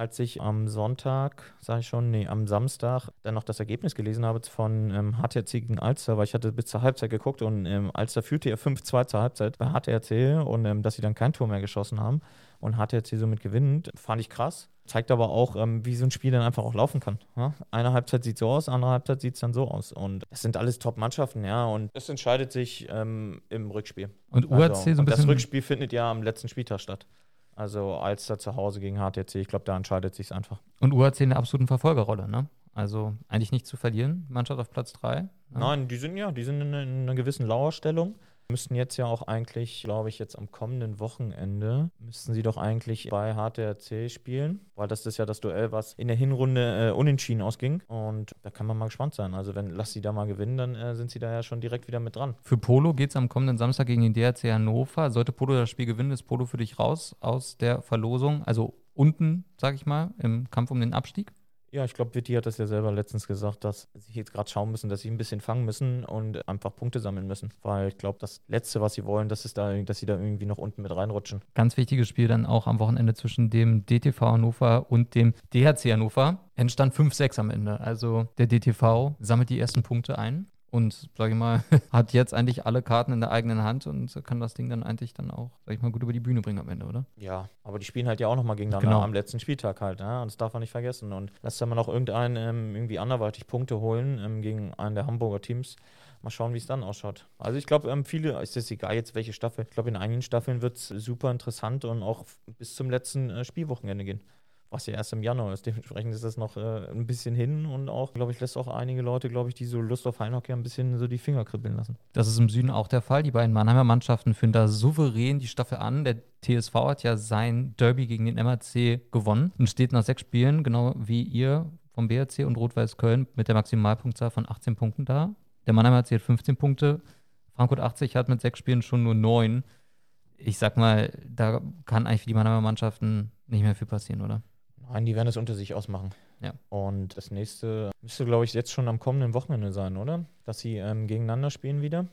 [0.00, 4.24] als ich am Sonntag, sage ich schon, nee, am Samstag dann noch das Ergebnis gelesen
[4.24, 7.90] habe von ähm, HTRC gegen Alster, weil ich hatte bis zur Halbzeit geguckt und ähm,
[7.92, 11.48] Alster führte ja 5-2 zur Halbzeit bei HTRC und ähm, dass sie dann kein Tor
[11.48, 12.22] mehr geschossen haben
[12.60, 14.70] und HTRC somit gewinnt, fand ich krass.
[14.86, 17.18] Zeigt aber auch, ähm, wie so ein Spiel dann einfach auch laufen kann.
[17.36, 17.52] Ja?
[17.70, 19.92] Eine Halbzeit sieht so aus, andere Halbzeit sieht es dann so aus.
[19.92, 21.66] Und es sind alles Top-Mannschaften, ja.
[21.66, 24.08] Und es entscheidet sich ähm, im Rückspiel.
[24.30, 25.06] Und UAC also, so ein bisschen.
[25.06, 27.06] Das Rückspiel findet ja am letzten Spieltag statt.
[27.54, 30.60] Also Alster zu Hause gegen HTC, ich glaube, da entscheidet sich einfach.
[30.80, 32.48] Und UAC in der absoluten Verfolgerrolle, ne?
[32.72, 35.22] Also eigentlich nicht zu verlieren, Mannschaft auf Platz 3.
[35.22, 35.30] Ne?
[35.50, 38.14] Nein, die sind ja, die sind in, in einer gewissen Lauerstellung.
[38.50, 43.08] Müssten jetzt ja auch eigentlich, glaube ich, jetzt am kommenden Wochenende, müssten sie doch eigentlich
[43.10, 47.42] bei HTRC spielen, weil das ist ja das Duell, was in der Hinrunde äh, unentschieden
[47.42, 47.82] ausging.
[47.86, 49.34] Und da kann man mal gespannt sein.
[49.34, 51.86] Also, wenn lass sie da mal gewinnen, dann äh, sind sie da ja schon direkt
[51.86, 52.34] wieder mit dran.
[52.42, 55.10] Für Polo geht es am kommenden Samstag gegen den DRC Hannover.
[55.10, 58.42] Sollte Polo das Spiel gewinnen, ist Polo für dich raus aus der Verlosung.
[58.44, 61.32] Also unten, sag ich mal, im Kampf um den Abstieg.
[61.72, 64.72] Ja, ich glaube, Vitti hat das ja selber letztens gesagt, dass sie jetzt gerade schauen
[64.72, 67.50] müssen, dass sie ein bisschen fangen müssen und einfach Punkte sammeln müssen.
[67.62, 70.46] Weil ich glaube, das Letzte, was sie wollen, das ist da, dass sie da irgendwie
[70.46, 71.42] noch unten mit reinrutschen.
[71.54, 76.40] Ganz wichtiges Spiel dann auch am Wochenende zwischen dem DTV Hannover und dem DHC Hannover.
[76.56, 77.78] Entstand 5-6 am Ende.
[77.78, 82.66] Also der DTV sammelt die ersten Punkte ein und, sag ich mal, hat jetzt eigentlich
[82.66, 85.74] alle Karten in der eigenen Hand und kann das Ding dann eigentlich dann auch, sag
[85.74, 87.04] ich mal, gut über die Bühne bringen am Ende, oder?
[87.16, 89.02] Ja, aber die spielen halt ja auch nochmal gegeneinander genau.
[89.02, 90.22] am letzten Spieltag halt, ja?
[90.22, 91.12] und das darf man nicht vergessen.
[91.12, 95.06] Und lass ja mal noch irgendeinen ähm, irgendwie anderweitig Punkte holen ähm, gegen einen der
[95.06, 95.76] Hamburger Teams.
[96.22, 97.26] Mal schauen, wie es dann ausschaut.
[97.38, 100.20] Also ich glaube, ähm, viele, ist es egal jetzt welche Staffel, ich glaube, in einigen
[100.20, 102.26] Staffeln wird es super interessant und auch
[102.58, 104.20] bis zum letzten äh, Spielwochenende gehen
[104.70, 105.66] was ja erst im Januar ist.
[105.66, 109.02] Dementsprechend ist das noch äh, ein bisschen hin und auch, glaube ich, lässt auch einige
[109.02, 111.96] Leute, glaube ich, die so Lust auf Heimhockey ein bisschen so die Finger kribbeln lassen.
[112.12, 113.22] Das ist im Süden auch der Fall.
[113.22, 116.04] Die beiden Mannheimer Mannschaften führen da souverän die Staffel an.
[116.04, 120.62] Der TSV hat ja sein Derby gegen den MRC gewonnen und steht nach sechs Spielen,
[120.62, 125.34] genau wie ihr, vom BRC und Rot-Weiß Köln mit der Maximalpunktzahl von 18 Punkten da.
[125.66, 127.02] Der Mannheim hat jetzt 15 Punkte.
[127.54, 129.64] Frankfurt 80 hat mit sechs Spielen schon nur neun.
[130.38, 134.42] Ich sag mal, da kann eigentlich für die Mannheimer Mannschaften nicht mehr viel passieren, oder?
[134.92, 136.10] Nein, die werden es unter sich ausmachen.
[136.40, 136.54] Ja.
[136.68, 140.24] Und das nächste müsste, glaube ich, jetzt schon am kommenden Wochenende sein, oder?
[140.44, 142.06] Dass sie ähm, gegeneinander spielen wieder.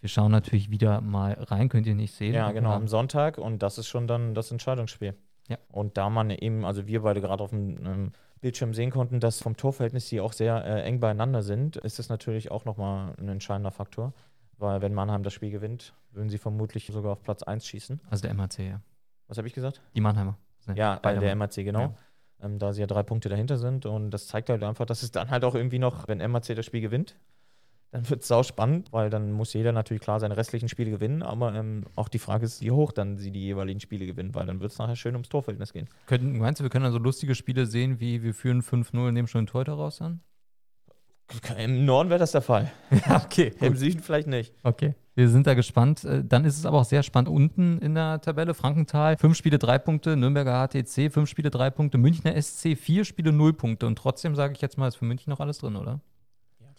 [0.00, 2.34] Wir schauen natürlich wieder mal rein, könnt ihr nicht sehen.
[2.34, 5.14] Ja, genau, am Sonntag und das ist schon dann das Entscheidungsspiel.
[5.48, 5.58] Ja.
[5.70, 9.40] Und da man eben, also wir beide gerade auf dem ähm, Bildschirm sehen konnten, dass
[9.40, 13.28] vom Torverhältnis die auch sehr äh, eng beieinander sind, ist das natürlich auch nochmal ein
[13.28, 14.12] entscheidender Faktor.
[14.58, 18.00] Weil wenn Mannheim das Spiel gewinnt, würden sie vermutlich sogar auf Platz 1 schießen.
[18.10, 18.80] Also der MAC, ja.
[19.28, 19.80] Was habe ich gesagt?
[19.94, 20.36] Die Mannheimer.
[20.74, 21.80] Ja, bei der MAC, genau.
[21.80, 21.94] Ja.
[22.44, 23.86] Ähm, da sie ja drei Punkte dahinter sind.
[23.86, 26.66] Und das zeigt halt einfach, dass es dann halt auch irgendwie noch, wenn MAC das
[26.66, 27.16] Spiel gewinnt,
[27.94, 31.22] dann wird es sau spannend, weil dann muss jeder natürlich klar seine restlichen Spiele gewinnen,
[31.22, 34.46] aber ähm, auch die Frage ist, wie hoch dann sie die jeweiligen Spiele gewinnen, weil
[34.46, 35.88] dann wird es nachher schön ums Torverhältnis gehen.
[36.06, 39.28] Können, meinst du, wir können also lustige Spiele sehen, wie wir führen 5-0 und nehmen
[39.28, 40.20] schon einen Torhüter raus dann?
[41.56, 42.70] Im Norden wäre das der Fall.
[43.24, 43.52] Okay.
[43.60, 44.52] Im Süden vielleicht nicht.
[44.64, 44.94] Okay.
[45.14, 46.04] Wir sind da gespannt.
[46.04, 48.54] Äh, dann ist es aber auch sehr spannend unten in der Tabelle.
[48.54, 50.16] Frankenthal, fünf Spiele, drei Punkte.
[50.16, 51.98] Nürnberger HTC, fünf Spiele, drei Punkte.
[51.98, 53.86] Münchner SC, vier Spiele, null Punkte.
[53.86, 56.00] Und trotzdem sage ich jetzt mal, ist für München noch alles drin, oder?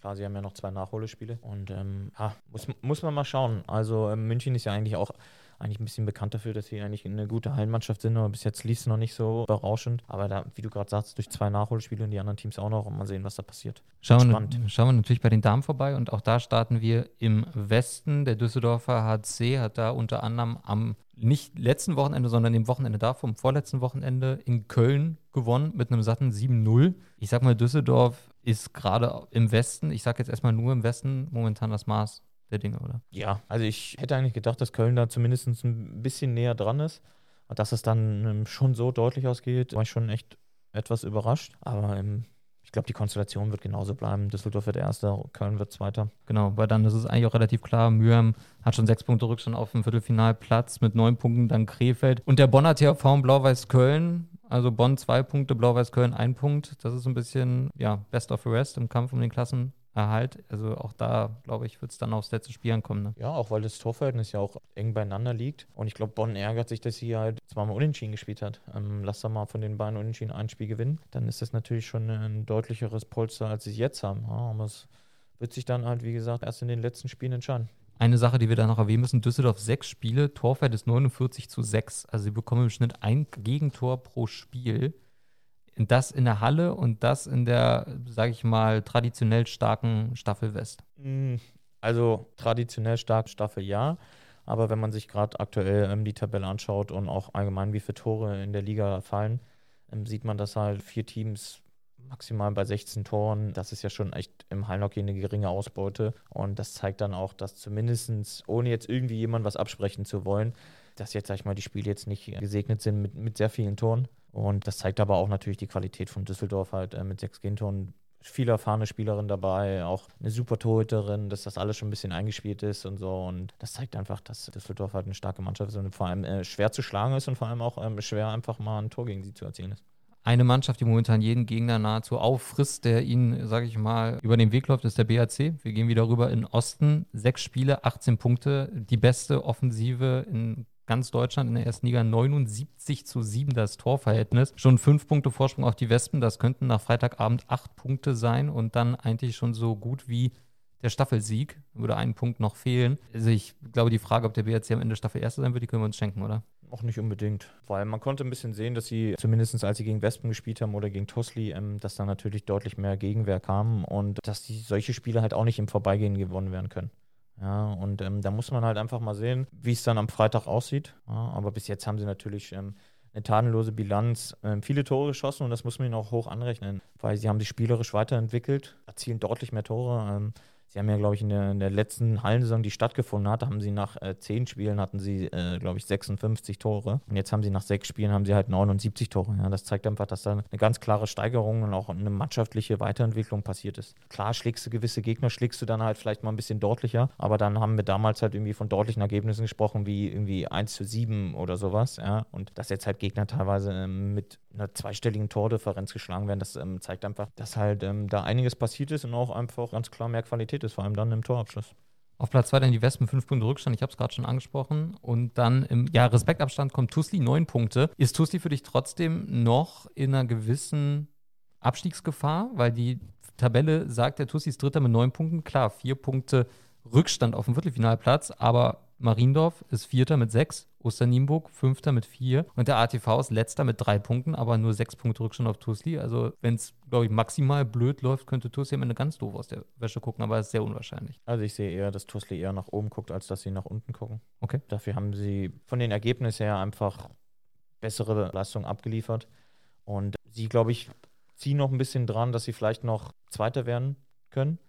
[0.01, 3.63] Klar, sie haben ja noch zwei Nachholespiele und ähm, ja, muss, muss man mal schauen.
[3.65, 5.09] Also ähm, München ist ja eigentlich auch
[5.59, 8.63] eigentlich ein bisschen bekannt dafür, dass sie eigentlich eine gute Hallenmannschaft sind, aber bis jetzt
[8.63, 10.03] lief es noch nicht so berauschend.
[10.07, 12.85] Aber da, wie du gerade sagst, durch zwei Nachholspiele und die anderen Teams auch noch
[12.85, 13.81] und mal sehen, was da passiert.
[14.01, 17.45] Schauen wir, schauen wir natürlich bei den Damen vorbei und auch da starten wir im
[17.53, 18.25] Westen.
[18.25, 23.15] Der Düsseldorfer HC hat da unter anderem am nicht letzten Wochenende, sondern dem Wochenende davor,
[23.15, 26.93] vom vorletzten Wochenende in Köln gewonnen mit einem satten 7-0.
[27.17, 31.27] Ich sag mal, Düsseldorf ist gerade im Westen, ich sag jetzt erstmal nur im Westen,
[31.31, 33.01] momentan das Maß der Dinge, oder?
[33.09, 37.01] Ja, also ich hätte eigentlich gedacht, dass Köln da zumindest ein bisschen näher dran ist.
[37.47, 40.37] Und dass es dann ähm, schon so deutlich ausgeht, war ich schon echt
[40.71, 41.53] etwas überrascht.
[41.61, 42.25] Aber ähm,
[42.63, 44.29] ich glaube, die Konstellation wird genauso bleiben.
[44.29, 46.09] Düsseldorf wird Erster, Köln wird Zweiter.
[46.25, 47.91] Genau, weil dann ist es eigentlich auch relativ klar.
[47.91, 52.21] Mürm hat schon sechs Punkte Rückstand auf dem Viertelfinalplatz mit neun Punkten, dann Krefeld.
[52.25, 56.83] Und der Bonner TV und Blau-Weiß Köln also Bonn zwei Punkte, Blau-Weiß Köln ein Punkt.
[56.83, 59.29] Das ist ein bisschen, ja, best of the rest im Kampf um den
[59.95, 60.43] Klassenerhalt.
[60.49, 63.03] Also auch da, glaube ich, wird es dann aufs letzte Spiel ankommen.
[63.03, 63.13] Ne?
[63.17, 65.67] Ja, auch weil das Torverhältnis ja auch eng beieinander liegt.
[65.73, 68.61] Und ich glaube, Bonn ärgert sich, dass sie halt zweimal unentschieden gespielt hat.
[68.75, 70.99] Ähm, lass da mal von den beiden unentschieden ein Spiel gewinnen.
[71.11, 74.25] Dann ist das natürlich schon ein deutlicheres Polster, als sie es jetzt haben.
[74.27, 74.87] Ja, aber es
[75.39, 77.69] wird sich dann halt, wie gesagt, erst in den letzten Spielen entscheiden.
[77.97, 81.61] Eine Sache, die wir da noch erwähnen müssen: Düsseldorf sechs Spiele, Torwert ist 49 zu
[81.61, 82.07] 6.
[82.07, 84.93] Also sie bekommen im Schnitt ein Gegentor pro Spiel.
[85.77, 90.83] Das in der Halle und das in der, sage ich mal, traditionell starken Staffel West.
[90.97, 91.35] Mm,
[91.81, 93.97] also traditionell stark Staffel ja.
[94.45, 97.95] Aber wenn man sich gerade aktuell ähm, die Tabelle anschaut und auch allgemein, wie viele
[97.95, 99.41] Tore in der Liga fallen,
[99.91, 101.61] ähm, sieht man, dass halt vier Teams
[102.09, 103.53] maximal bei 16 Toren.
[103.53, 106.13] Das ist ja schon echt im Hallenhockey eine geringe Ausbeute.
[106.29, 110.53] Und das zeigt dann auch, dass zumindest, ohne jetzt irgendwie jemand was absprechen zu wollen,
[110.95, 113.75] dass jetzt, sag ich mal, die Spiele jetzt nicht gesegnet sind mit, mit sehr vielen
[113.75, 114.07] Toren.
[114.35, 117.93] Und das zeigt aber auch natürlich die Qualität von Düsseldorf halt äh, mit sechs Gegentoren.
[118.21, 122.63] Viele erfahrene Spielerin dabei, auch eine super Torhüterin, dass das alles schon ein bisschen eingespielt
[122.63, 123.25] ist und so.
[123.25, 126.43] Und das zeigt einfach, dass Düsseldorf halt eine starke Mannschaft ist und vor allem äh,
[126.43, 129.23] schwer zu schlagen ist und vor allem auch ähm, schwer einfach mal ein Tor gegen
[129.23, 129.83] sie zu erzielen ist
[130.25, 134.51] eine Mannschaft, die momentan jeden Gegner nahezu auffrisst, der ihn, sage ich mal, über den
[134.51, 135.53] Weg läuft, ist der BAC.
[135.61, 137.05] Wir gehen wieder rüber in Osten.
[137.13, 138.71] Sechs Spiele, 18 Punkte.
[138.73, 144.53] Die beste Offensive in ganz Deutschland in der ersten Liga 79 zu 7 das Torverhältnis.
[144.55, 146.21] Schon fünf Punkte Vorsprung auf die Wespen.
[146.21, 150.31] Das könnten nach Freitagabend acht Punkte sein und dann eigentlich schon so gut wie
[150.83, 151.59] der Staffelsieg.
[151.73, 152.97] Würde ein Punkt noch fehlen.
[153.13, 155.67] Also ich glaube, die Frage, ob der BRC am Ende Staffel Erster sein wird, die
[155.67, 156.43] können wir uns schenken, oder?
[156.71, 160.01] Auch nicht unbedingt, weil man konnte ein bisschen sehen, dass sie zumindest als sie gegen
[160.01, 164.19] Wespen gespielt haben oder gegen Tosli, ähm, dass da natürlich deutlich mehr Gegenwehr kam und
[164.23, 166.91] dass die solche Spiele halt auch nicht im Vorbeigehen gewonnen werden können.
[167.41, 170.47] Ja, und ähm, da muss man halt einfach mal sehen, wie es dann am Freitag
[170.47, 170.95] aussieht.
[171.07, 172.75] Ja, aber bis jetzt haben sie natürlich ähm,
[173.13, 176.81] eine tadellose Bilanz, ähm, viele Tore geschossen und das muss man ihnen auch hoch anrechnen,
[176.99, 180.15] weil sie haben sich spielerisch weiterentwickelt, erzielen deutlich mehr Tore.
[180.15, 180.33] Ähm,
[180.75, 183.61] Sie haben ja, glaube ich, in der, in der, letzten Hallensaison, die stattgefunden hat, haben
[183.61, 186.99] sie nach äh, zehn Spielen hatten sie, äh, glaube ich, 56 Tore.
[187.09, 189.37] Und jetzt haben sie nach sechs Spielen haben sie halt 79 Tore.
[189.41, 193.41] Ja, das zeigt einfach, dass da eine ganz klare Steigerung und auch eine mannschaftliche Weiterentwicklung
[193.41, 193.95] passiert ist.
[194.09, 197.37] Klar, schlägst du gewisse Gegner, schlägst du dann halt vielleicht mal ein bisschen deutlicher, aber
[197.37, 201.35] dann haben wir damals halt irgendwie von deutlichen Ergebnissen gesprochen, wie irgendwie 1 zu 7
[201.35, 201.95] oder sowas.
[201.95, 206.55] Ja, und dass jetzt halt Gegner teilweise ähm, mit einer zweistelligen Tordifferenz geschlagen werden, das
[206.55, 210.09] ähm, zeigt einfach, dass halt ähm, da einiges passiert ist und auch einfach ganz klar
[210.09, 211.73] mehr Qualität ist, ist, vor allem dann im Torabschluss.
[212.17, 214.95] Auf Platz 2 dann die Wespen, 5 Punkte Rückstand, ich habe es gerade schon angesprochen.
[215.01, 217.89] Und dann im ja, Respektabstand kommt Tusli, 9 Punkte.
[217.97, 221.09] Ist Tusli für dich trotzdem noch in einer gewissen
[221.59, 222.51] Abstiegsgefahr?
[222.53, 222.99] Weil die
[223.35, 225.43] Tabelle sagt, der Tusli ist Dritter mit 9 Punkten.
[225.43, 226.47] Klar, 4 Punkte
[226.93, 232.67] Rückstand auf dem Viertelfinalplatz, aber Mariendorf ist Vierter mit 6 Osternimburg Fünfter mit vier und
[232.67, 235.97] der ATV ist Letzter mit drei Punkten, aber nur sechs Punkte Rückstand auf Tusli.
[235.97, 239.47] Also wenn es, glaube ich, maximal blöd läuft, könnte Tusli am Ende ganz doof aus
[239.47, 241.19] der Wäsche gucken, aber ist sehr unwahrscheinlich.
[241.25, 243.93] Also ich sehe eher, dass Tusli eher nach oben guckt, als dass sie nach unten
[243.93, 244.21] gucken.
[244.39, 244.61] Okay.
[244.67, 247.09] Dafür haben sie von den Ergebnissen her einfach
[247.81, 249.27] bessere Leistung abgeliefert
[249.83, 250.89] und sie, glaube ich,
[251.35, 253.97] ziehen noch ein bisschen dran, dass sie vielleicht noch Zweiter werden
[254.29, 254.59] können.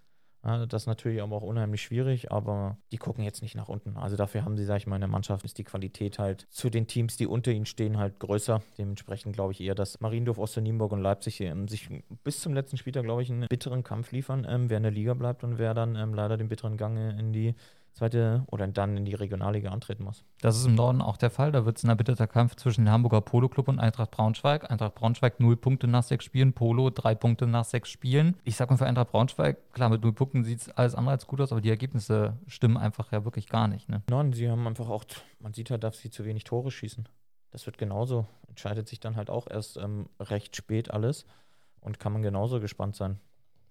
[0.46, 3.96] Das ist natürlich aber auch unheimlich schwierig, aber die gucken jetzt nicht nach unten.
[3.96, 6.70] Also dafür haben sie, sage ich mal, in der Mannschaft ist die Qualität halt zu
[6.70, 8.62] den Teams, die unter ihnen stehen, halt größer.
[8.78, 11.88] Dementsprechend glaube ich eher, dass Mariendorf, Osternienburg und Leipzig ähm, sich
[12.22, 15.14] bis zum letzten Spieltag, glaube ich, einen bitteren Kampf liefern, ähm, wer in der Liga
[15.14, 17.56] bleibt und wer dann ähm, leider den bitteren Gang in die
[17.96, 20.24] zweite oder dann in die Regionalliga antreten muss.
[20.40, 21.50] Das ist im Norden auch der Fall.
[21.50, 24.70] Da wird es ein erbitterter Kampf zwischen dem Hamburger Polo Club und Eintracht Braunschweig.
[24.70, 28.36] Eintracht Braunschweig null Punkte nach sechs Spielen, Polo drei Punkte nach sechs Spielen.
[28.44, 31.26] Ich sag mal für Eintracht Braunschweig, klar, mit null Punkten sieht es alles andere als
[31.26, 33.88] gut aus, aber die Ergebnisse stimmen einfach ja wirklich gar nicht.
[33.88, 34.02] Ne?
[34.10, 35.04] Nein, sie haben einfach auch,
[35.40, 37.08] man sieht halt, dass sie zu wenig Tore schießen.
[37.50, 38.26] Das wird genauso.
[38.48, 41.24] Entscheidet sich dann halt auch erst ähm, recht spät alles
[41.80, 43.18] und kann man genauso gespannt sein.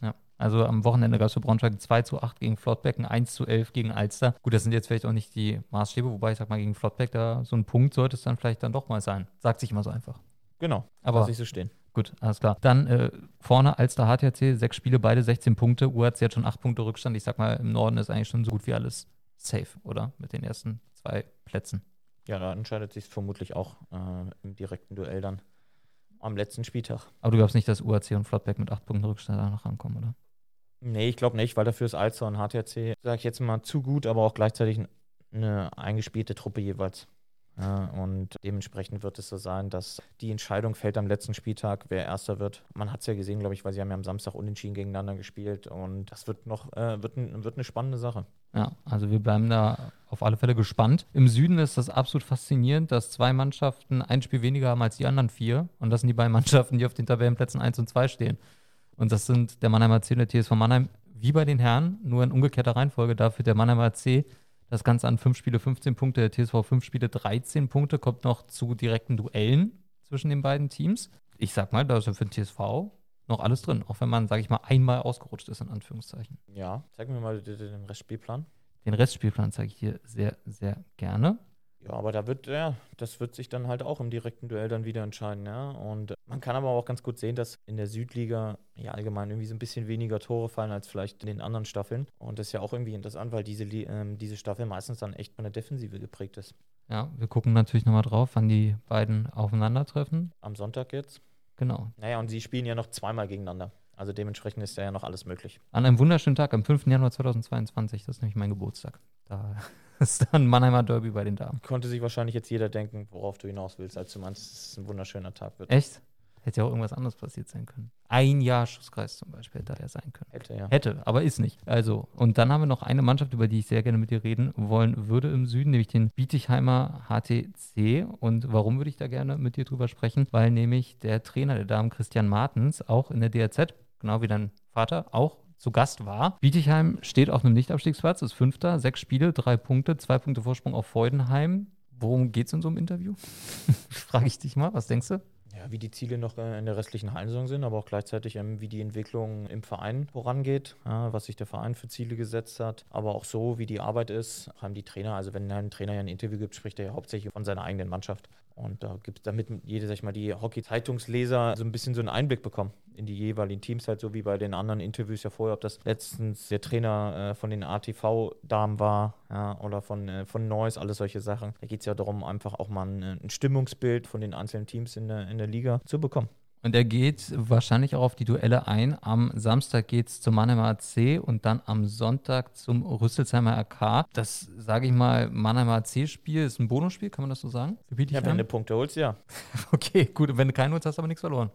[0.01, 0.15] Ja.
[0.37, 3.71] Also am Wochenende gab es für Braunschweig 2 zu 8 gegen Flottbecken, 1 zu 11
[3.73, 4.35] gegen Alster.
[4.41, 7.11] Gut, das sind jetzt vielleicht auch nicht die Maßstäbe, wobei ich sag mal, gegen Flottbeck
[7.11, 9.27] da so ein Punkt sollte es dann vielleicht dann doch mal sein.
[9.39, 10.19] Sagt sich immer so einfach.
[10.59, 11.69] Genau, Aber lass ich so stehen.
[11.93, 12.57] gut, alles klar.
[12.61, 15.89] Dann äh, vorne Alster HTC, sechs Spiele, beide 16 Punkte.
[15.89, 17.15] UHC hat schon 8 Punkte Rückstand.
[17.15, 20.11] Ich sag mal, im Norden ist eigentlich schon so gut wie alles safe, oder?
[20.17, 21.81] Mit den ersten zwei Plätzen.
[22.27, 25.41] Ja, da entscheidet sich vermutlich auch äh, im direkten Duell dann
[26.25, 27.07] am letzten Spieltag.
[27.21, 29.97] Aber du glaubst nicht, dass UHC und Flottbeck mit 8 Punkten Rückstand da noch rankommen,
[29.97, 30.15] oder?
[30.81, 33.81] Nee, ich glaube nicht, weil dafür ist Alster und HTC, sage ich jetzt mal, zu
[33.81, 34.81] gut, aber auch gleichzeitig
[35.31, 37.07] eine eingespielte Truppe jeweils.
[37.57, 42.03] Ja, und dementsprechend wird es so sein, dass die Entscheidung fällt am letzten Spieltag, wer
[42.03, 42.63] Erster wird.
[42.73, 45.15] Man hat es ja gesehen, glaube ich, weil sie haben ja am Samstag unentschieden gegeneinander
[45.15, 48.25] gespielt und das wird noch äh, wird, wird eine spannende Sache.
[48.53, 51.05] Ja, also wir bleiben da auf alle Fälle gespannt.
[51.13, 55.05] Im Süden ist das absolut faszinierend, dass zwei Mannschaften ein Spiel weniger haben als die
[55.05, 55.69] anderen vier.
[55.79, 58.37] Und das sind die beiden Mannschaften, die auf den Tabellenplätzen 1 und 2 stehen.
[58.95, 62.23] Und das sind der Mannheimer AC und der TSV Mannheim, wie bei den Herren, nur
[62.23, 63.15] in umgekehrter Reihenfolge.
[63.15, 64.25] Dafür der Mannheimer AC
[64.69, 68.47] das Ganze an fünf Spiele 15 Punkte, der TSV fünf Spiele 13 Punkte, kommt noch
[68.47, 71.09] zu direkten Duellen zwischen den beiden Teams.
[71.37, 72.59] Ich sag mal, da ist ja für den TSV
[73.27, 76.37] noch alles drin, auch wenn man, sage ich mal, einmal ausgerutscht ist, in Anführungszeichen.
[76.47, 78.45] Ja, zeig mir mal den Restspielplan.
[78.85, 81.39] Den Restspielplan zeige ich hier sehr, sehr gerne.
[81.85, 84.85] Ja, aber da wird, ja, das wird sich dann halt auch im direkten Duell dann
[84.85, 85.69] wieder entscheiden, ja.
[85.69, 89.29] Und äh, man kann aber auch ganz gut sehen, dass in der Südliga ja allgemein
[89.29, 92.07] irgendwie so ein bisschen weniger Tore fallen als vielleicht in den anderen Staffeln.
[92.17, 95.35] Und das ist ja auch irgendwie interessant, weil diese, ähm, diese Staffel meistens dann echt
[95.35, 96.55] von der Defensive geprägt ist.
[96.89, 100.31] Ja, wir gucken natürlich nochmal drauf, wann die beiden aufeinandertreffen.
[100.41, 101.21] Am Sonntag jetzt.
[101.55, 101.91] Genau.
[101.97, 103.71] Naja, und sie spielen ja noch zweimal gegeneinander.
[103.95, 105.59] Also dementsprechend ist ja noch alles möglich.
[105.71, 106.87] An einem wunderschönen Tag, am 5.
[106.87, 108.99] Januar 2022, das ist nämlich mein Geburtstag.
[109.25, 109.55] Da
[109.99, 111.61] ist dann Mannheimer Derby bei den Damen.
[111.61, 114.77] Konnte sich wahrscheinlich jetzt jeder denken, worauf du hinaus willst, als du meinst, dass es
[114.77, 115.69] ein wunderschöner Tag wird.
[115.69, 116.01] Echt?
[116.45, 117.89] Hätte ja auch irgendwas anderes passiert sein können.
[118.07, 120.29] Ein Jahr Schusskreis zum Beispiel hätte da ja sein können.
[120.29, 120.67] Hätte, ja.
[120.69, 121.59] Hätte, aber ist nicht.
[121.67, 124.23] Also, und dann haben wir noch eine Mannschaft, über die ich sehr gerne mit dir
[124.23, 128.05] reden wollen würde im Süden, nämlich den Bietigheimer HTC.
[128.19, 130.27] Und warum würde ich da gerne mit dir drüber sprechen?
[130.29, 134.51] Weil nämlich der Trainer der Damen, Christian Martens, auch in der DRZ, genau wie dein
[134.71, 136.37] Vater, auch zu Gast war.
[136.41, 140.85] Bietigheim steht auf einem Nichtabstiegsplatz, ist Fünfter, sechs Spiele, drei Punkte, zwei Punkte Vorsprung auf
[140.85, 141.67] Feudenheim.
[141.97, 143.13] Worum geht es in so einem Interview?
[143.89, 145.21] Frage ich dich mal, was denkst du?
[145.55, 148.59] Ja, wie die Ziele noch äh, in der restlichen Hallensaison sind, aber auch gleichzeitig, ähm,
[148.59, 152.85] wie die Entwicklung im Verein vorangeht, ja, was sich der Verein für Ziele gesetzt hat,
[152.89, 156.01] aber auch so, wie die Arbeit ist, haben die Trainer, also wenn ein Trainer ja
[156.01, 158.27] ein Interview gibt, spricht er ja hauptsächlich von seiner eigenen Mannschaft.
[158.55, 161.99] Und da gibt es damit jede, sag ich mal, die Hockey-Zeitungsleser so ein bisschen so
[161.99, 165.29] einen Einblick bekommen in die jeweiligen Teams, halt so wie bei den anderen Interviews ja
[165.29, 170.25] vorher, ob das letztens der Trainer äh, von den ATV-Damen war ja, oder von, äh,
[170.25, 171.53] von Neuss, alles solche Sachen.
[171.59, 174.95] Da geht es ja darum, einfach auch mal ein, ein Stimmungsbild von den einzelnen Teams
[174.95, 176.29] in der, in der Liga zu bekommen.
[176.65, 178.97] Und er geht wahrscheinlich auch auf die Duelle ein.
[178.99, 184.07] Am Samstag geht es zum Mannheimer AC und dann am Sonntag zum Rüsselsheimer RK.
[184.13, 187.77] Das, sage ich mal, Mannheimer AC-Spiel ist ein Bonusspiel, kann man das so sagen?
[188.15, 189.15] Ja, wenn du Punkte holst, ja.
[189.71, 190.31] Okay, gut.
[190.31, 191.51] Und wenn du keinen holst, hast du aber nichts verloren.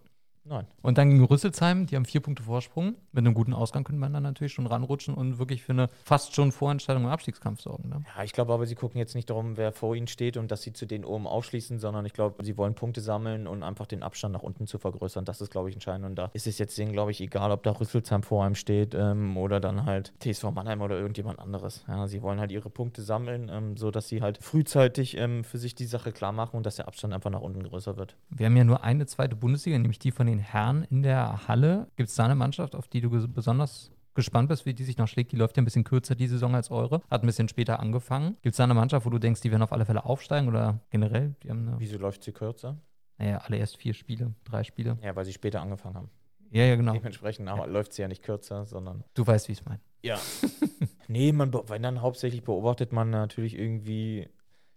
[0.51, 0.67] Nein.
[0.83, 2.97] Und dann gegen Rüsselsheim, die haben vier Punkte Vorsprung.
[3.13, 6.35] Mit einem guten Ausgang könnte man dann natürlich schon ranrutschen und wirklich für eine fast
[6.35, 7.89] schon Vorentscheidung im Abstiegskampf sorgen.
[7.89, 8.03] Ne?
[8.17, 10.63] Ja, ich glaube aber, sie gucken jetzt nicht darum, wer vor ihnen steht und dass
[10.63, 14.03] sie zu denen oben aufschließen, sondern ich glaube, sie wollen Punkte sammeln und einfach den
[14.03, 15.25] Abstand nach unten zu vergrößern.
[15.25, 16.05] Das ist, glaube ich, entscheidend.
[16.05, 18.97] Und da ist es jetzt denen, glaube ich, egal, ob da Rüsselsheim vor einem steht
[18.97, 21.85] ähm, oder dann halt TSV Mannheim oder irgendjemand anderes.
[21.87, 25.59] Ja, sie wollen halt ihre Punkte sammeln, ähm, so dass sie halt frühzeitig ähm, für
[25.59, 28.17] sich die Sache klar machen und dass der Abstand einfach nach unten größer wird.
[28.31, 31.89] Wir haben ja nur eine zweite Bundesliga, nämlich die von den Herren in der Halle.
[31.97, 35.09] Gibt es da eine Mannschaft, auf die du besonders gespannt bist, wie die sich noch
[35.09, 35.33] schlägt?
[35.33, 37.03] Die läuft ja ein bisschen kürzer die Saison als eure.
[37.11, 38.37] Hat ein bisschen später angefangen.
[38.43, 40.81] Gibt es da eine Mannschaft, wo du denkst, die werden auf alle Fälle aufsteigen oder
[40.91, 41.35] generell?
[41.43, 42.77] Die haben Wieso läuft sie kürzer?
[43.19, 44.99] Naja, alle erst vier Spiele, drei Spiele.
[45.03, 46.11] Ja, weil sie später angefangen haben.
[46.51, 46.93] Ja, ja, genau.
[46.93, 47.65] Dementsprechend ja.
[47.65, 49.05] läuft sie ja nicht kürzer, sondern.
[49.15, 49.81] Du weißt, wie ich es meine.
[50.03, 50.19] Ja.
[51.09, 54.29] nee, man, wenn dann hauptsächlich beobachtet man natürlich irgendwie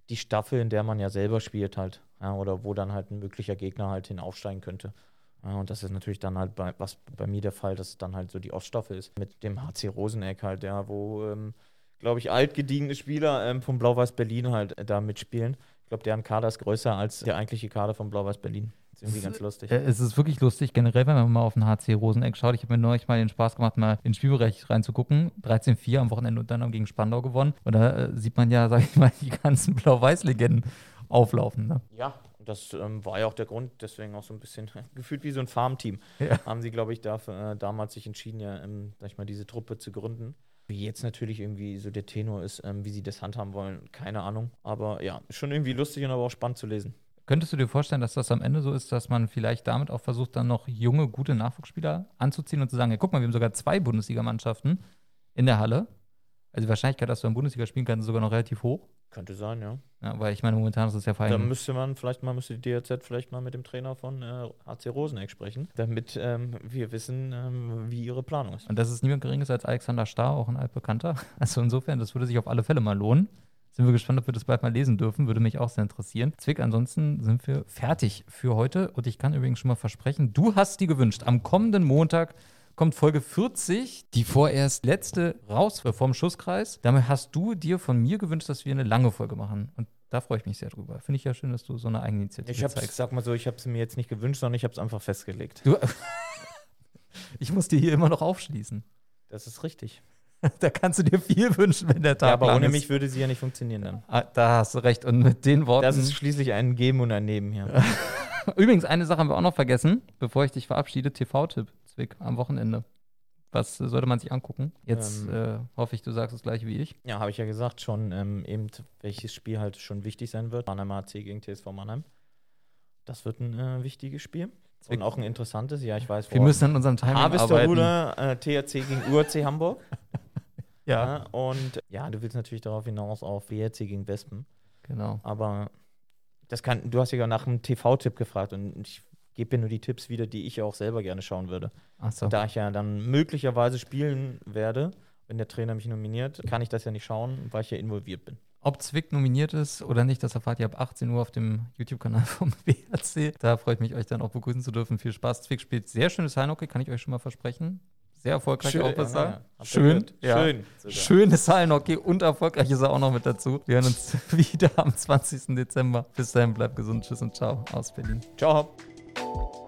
[0.09, 2.01] die Staffel, in der man ja selber spielt halt.
[2.21, 4.93] Ja, oder wo dann halt ein möglicher Gegner halt hin aufsteigen könnte.
[5.45, 7.97] Ja, und das ist natürlich dann halt bei, was bei mir der Fall, dass es
[7.97, 9.17] dann halt so die Oststaffel ist.
[9.19, 11.53] Mit dem HC Roseneck halt, ja, wo, ähm,
[11.99, 15.57] glaube ich, altgediegene Spieler ähm, von Blau-Weiß Berlin halt äh, da mitspielen.
[15.83, 18.71] Ich glaube, deren Kader ist größer als der eigentliche Kader von Blau-Weiß Berlin.
[18.93, 19.69] Ist irgendwie ganz lustig.
[19.69, 22.55] Äh, es ist wirklich lustig, generell, wenn man mal auf den HC Roseneck schaut.
[22.55, 25.31] Ich habe mir neulich mal den Spaß gemacht, mal ins Spielbereich reinzugucken.
[25.41, 27.53] 13-4 am Wochenende und dann gegen Spandau gewonnen.
[27.65, 30.63] Und da äh, sieht man ja, sag ich mal, die ganzen Blau-Weiß-Legenden
[31.09, 31.67] auflaufen.
[31.67, 31.81] Ne?
[31.97, 32.13] Ja,
[32.45, 35.39] das ähm, war ja auch der Grund, deswegen auch so ein bisschen gefühlt wie so
[35.39, 35.99] ein Farmteam.
[36.19, 36.43] Ja.
[36.45, 39.45] Haben sie, glaube ich, dafür, äh, damals sich entschieden, ja, ähm, sag ich mal, diese
[39.45, 40.35] Truppe zu gründen.
[40.67, 44.21] Wie jetzt natürlich irgendwie so der Tenor ist, ähm, wie sie das handhaben wollen, keine
[44.21, 44.51] Ahnung.
[44.63, 46.93] Aber ja, schon irgendwie lustig und aber auch spannend zu lesen.
[47.25, 50.01] Könntest du dir vorstellen, dass das am Ende so ist, dass man vielleicht damit auch
[50.01, 53.33] versucht, dann noch junge, gute Nachwuchsspieler anzuziehen und zu sagen, ja, guck mal, wir haben
[53.33, 54.83] sogar zwei Bundesligamannschaften
[55.33, 55.87] in der Halle.
[56.51, 58.89] Also die Wahrscheinlichkeit, dass du in Bundesliga spielen kannst, ist sogar noch relativ hoch.
[59.13, 59.77] Könnte sein, ja.
[60.01, 61.31] Ja, weil ich meine, momentan ist es ja vor allem.
[61.31, 64.49] Da müsste man vielleicht mal, müsste die DRZ vielleicht mal mit dem Trainer von äh,
[64.65, 68.67] AC Roseneck sprechen, damit ähm, wir wissen, ähm, wie ihre Planung ist.
[68.67, 71.15] Und das ist niemand Geringes als Alexander Starr, auch ein altbekannter.
[71.39, 73.27] Also insofern, das würde sich auf alle Fälle mal lohnen.
[73.71, 75.27] Sind wir gespannt, ob wir das bald mal lesen dürfen.
[75.27, 76.33] Würde mich auch sehr interessieren.
[76.37, 78.91] Zwick, ansonsten sind wir fertig für heute.
[78.91, 81.23] Und ich kann übrigens schon mal versprechen, du hast die gewünscht.
[81.25, 82.35] Am kommenden Montag
[82.75, 86.79] kommt Folge 40, die vorerst letzte raus vom Schusskreis.
[86.81, 89.71] Damit hast du dir von mir gewünscht, dass wir eine lange Folge machen.
[89.75, 90.99] Und da freue ich mich sehr drüber.
[90.99, 92.95] Finde ich ja schön, dass du so eine eigene Initiative ich hab's, zeigst.
[92.95, 95.01] Sag mal so, ich habe es mir jetzt nicht gewünscht, sondern ich habe es einfach
[95.01, 95.61] festgelegt.
[95.63, 95.77] Du,
[97.39, 98.83] ich muss dir hier immer noch aufschließen.
[99.29, 100.03] Das ist richtig.
[100.59, 102.71] da kannst du dir viel wünschen, wenn der Tag Ja, aber ohne ist.
[102.71, 104.03] mich würde sie ja nicht funktionieren dann.
[104.07, 105.05] Ah, da hast du recht.
[105.05, 105.83] Und mit den Worten.
[105.83, 107.83] Das ist schließlich ein Geben und ein Nehmen hier.
[108.57, 112.37] Übrigens, eine Sache haben wir auch noch vergessen, bevor ich dich verabschiede: TV-Tipp, Zwick, am
[112.37, 112.83] Wochenende.
[113.51, 114.73] Was sollte man sich angucken?
[114.83, 116.95] Jetzt ähm, äh, hoffe ich, du sagst das gleiche wie ich.
[117.03, 118.67] Ja, habe ich ja gesagt schon, ähm, eben
[119.01, 120.65] welches Spiel halt schon wichtig sein wird.
[120.65, 122.03] Mannheim AC gegen TSV Mannheim.
[123.05, 124.51] Das wird ein äh, wichtiges Spiel.
[124.89, 126.31] Und auch ein interessantes, ja, ich weiß.
[126.31, 127.77] Wir müssen an unserem Timing arbeiten.
[127.77, 129.79] äh, THC gegen URC Hamburg.
[130.85, 131.17] ja.
[131.17, 131.25] ja.
[131.31, 134.45] Und ja, du willst natürlich darauf hinaus auf WRC gegen Wespen.
[134.81, 135.19] Genau.
[135.23, 135.69] Aber
[136.47, 139.01] das kann, du hast ja nach einem TV-Tipp gefragt und ich
[139.35, 141.71] gebe mir nur die Tipps wieder, die ich auch selber gerne schauen würde.
[141.99, 142.27] Ach so.
[142.27, 144.91] Da ich ja dann möglicherweise spielen werde,
[145.27, 148.25] wenn der Trainer mich nominiert, kann ich das ja nicht schauen, weil ich ja involviert
[148.25, 148.37] bin.
[148.61, 152.21] Ob Zwick nominiert ist oder nicht, das erfahrt ihr ab 18 Uhr auf dem YouTube-Kanal
[152.25, 153.37] vom BRC.
[153.39, 154.99] Da freut mich, euch dann auch begrüßen zu dürfen.
[154.99, 155.43] Viel Spaß.
[155.43, 157.81] Zwick spielt sehr schönes Hallenhockey, kann ich euch schon mal versprechen.
[158.15, 160.41] Sehr erfolgreich Schön, auch was ja, Schön, ja.
[160.41, 160.65] Schön.
[160.77, 160.95] Sogar.
[160.95, 163.61] Schönes Hallenhockey und erfolgreich ist er auch noch mit dazu.
[163.65, 165.57] Wir hören uns wieder am 20.
[165.57, 166.05] Dezember.
[166.15, 167.03] Bis dahin, bleibt gesund.
[167.03, 168.21] Tschüss und ciao aus Berlin.
[168.37, 168.73] Ciao.
[169.35, 169.62] you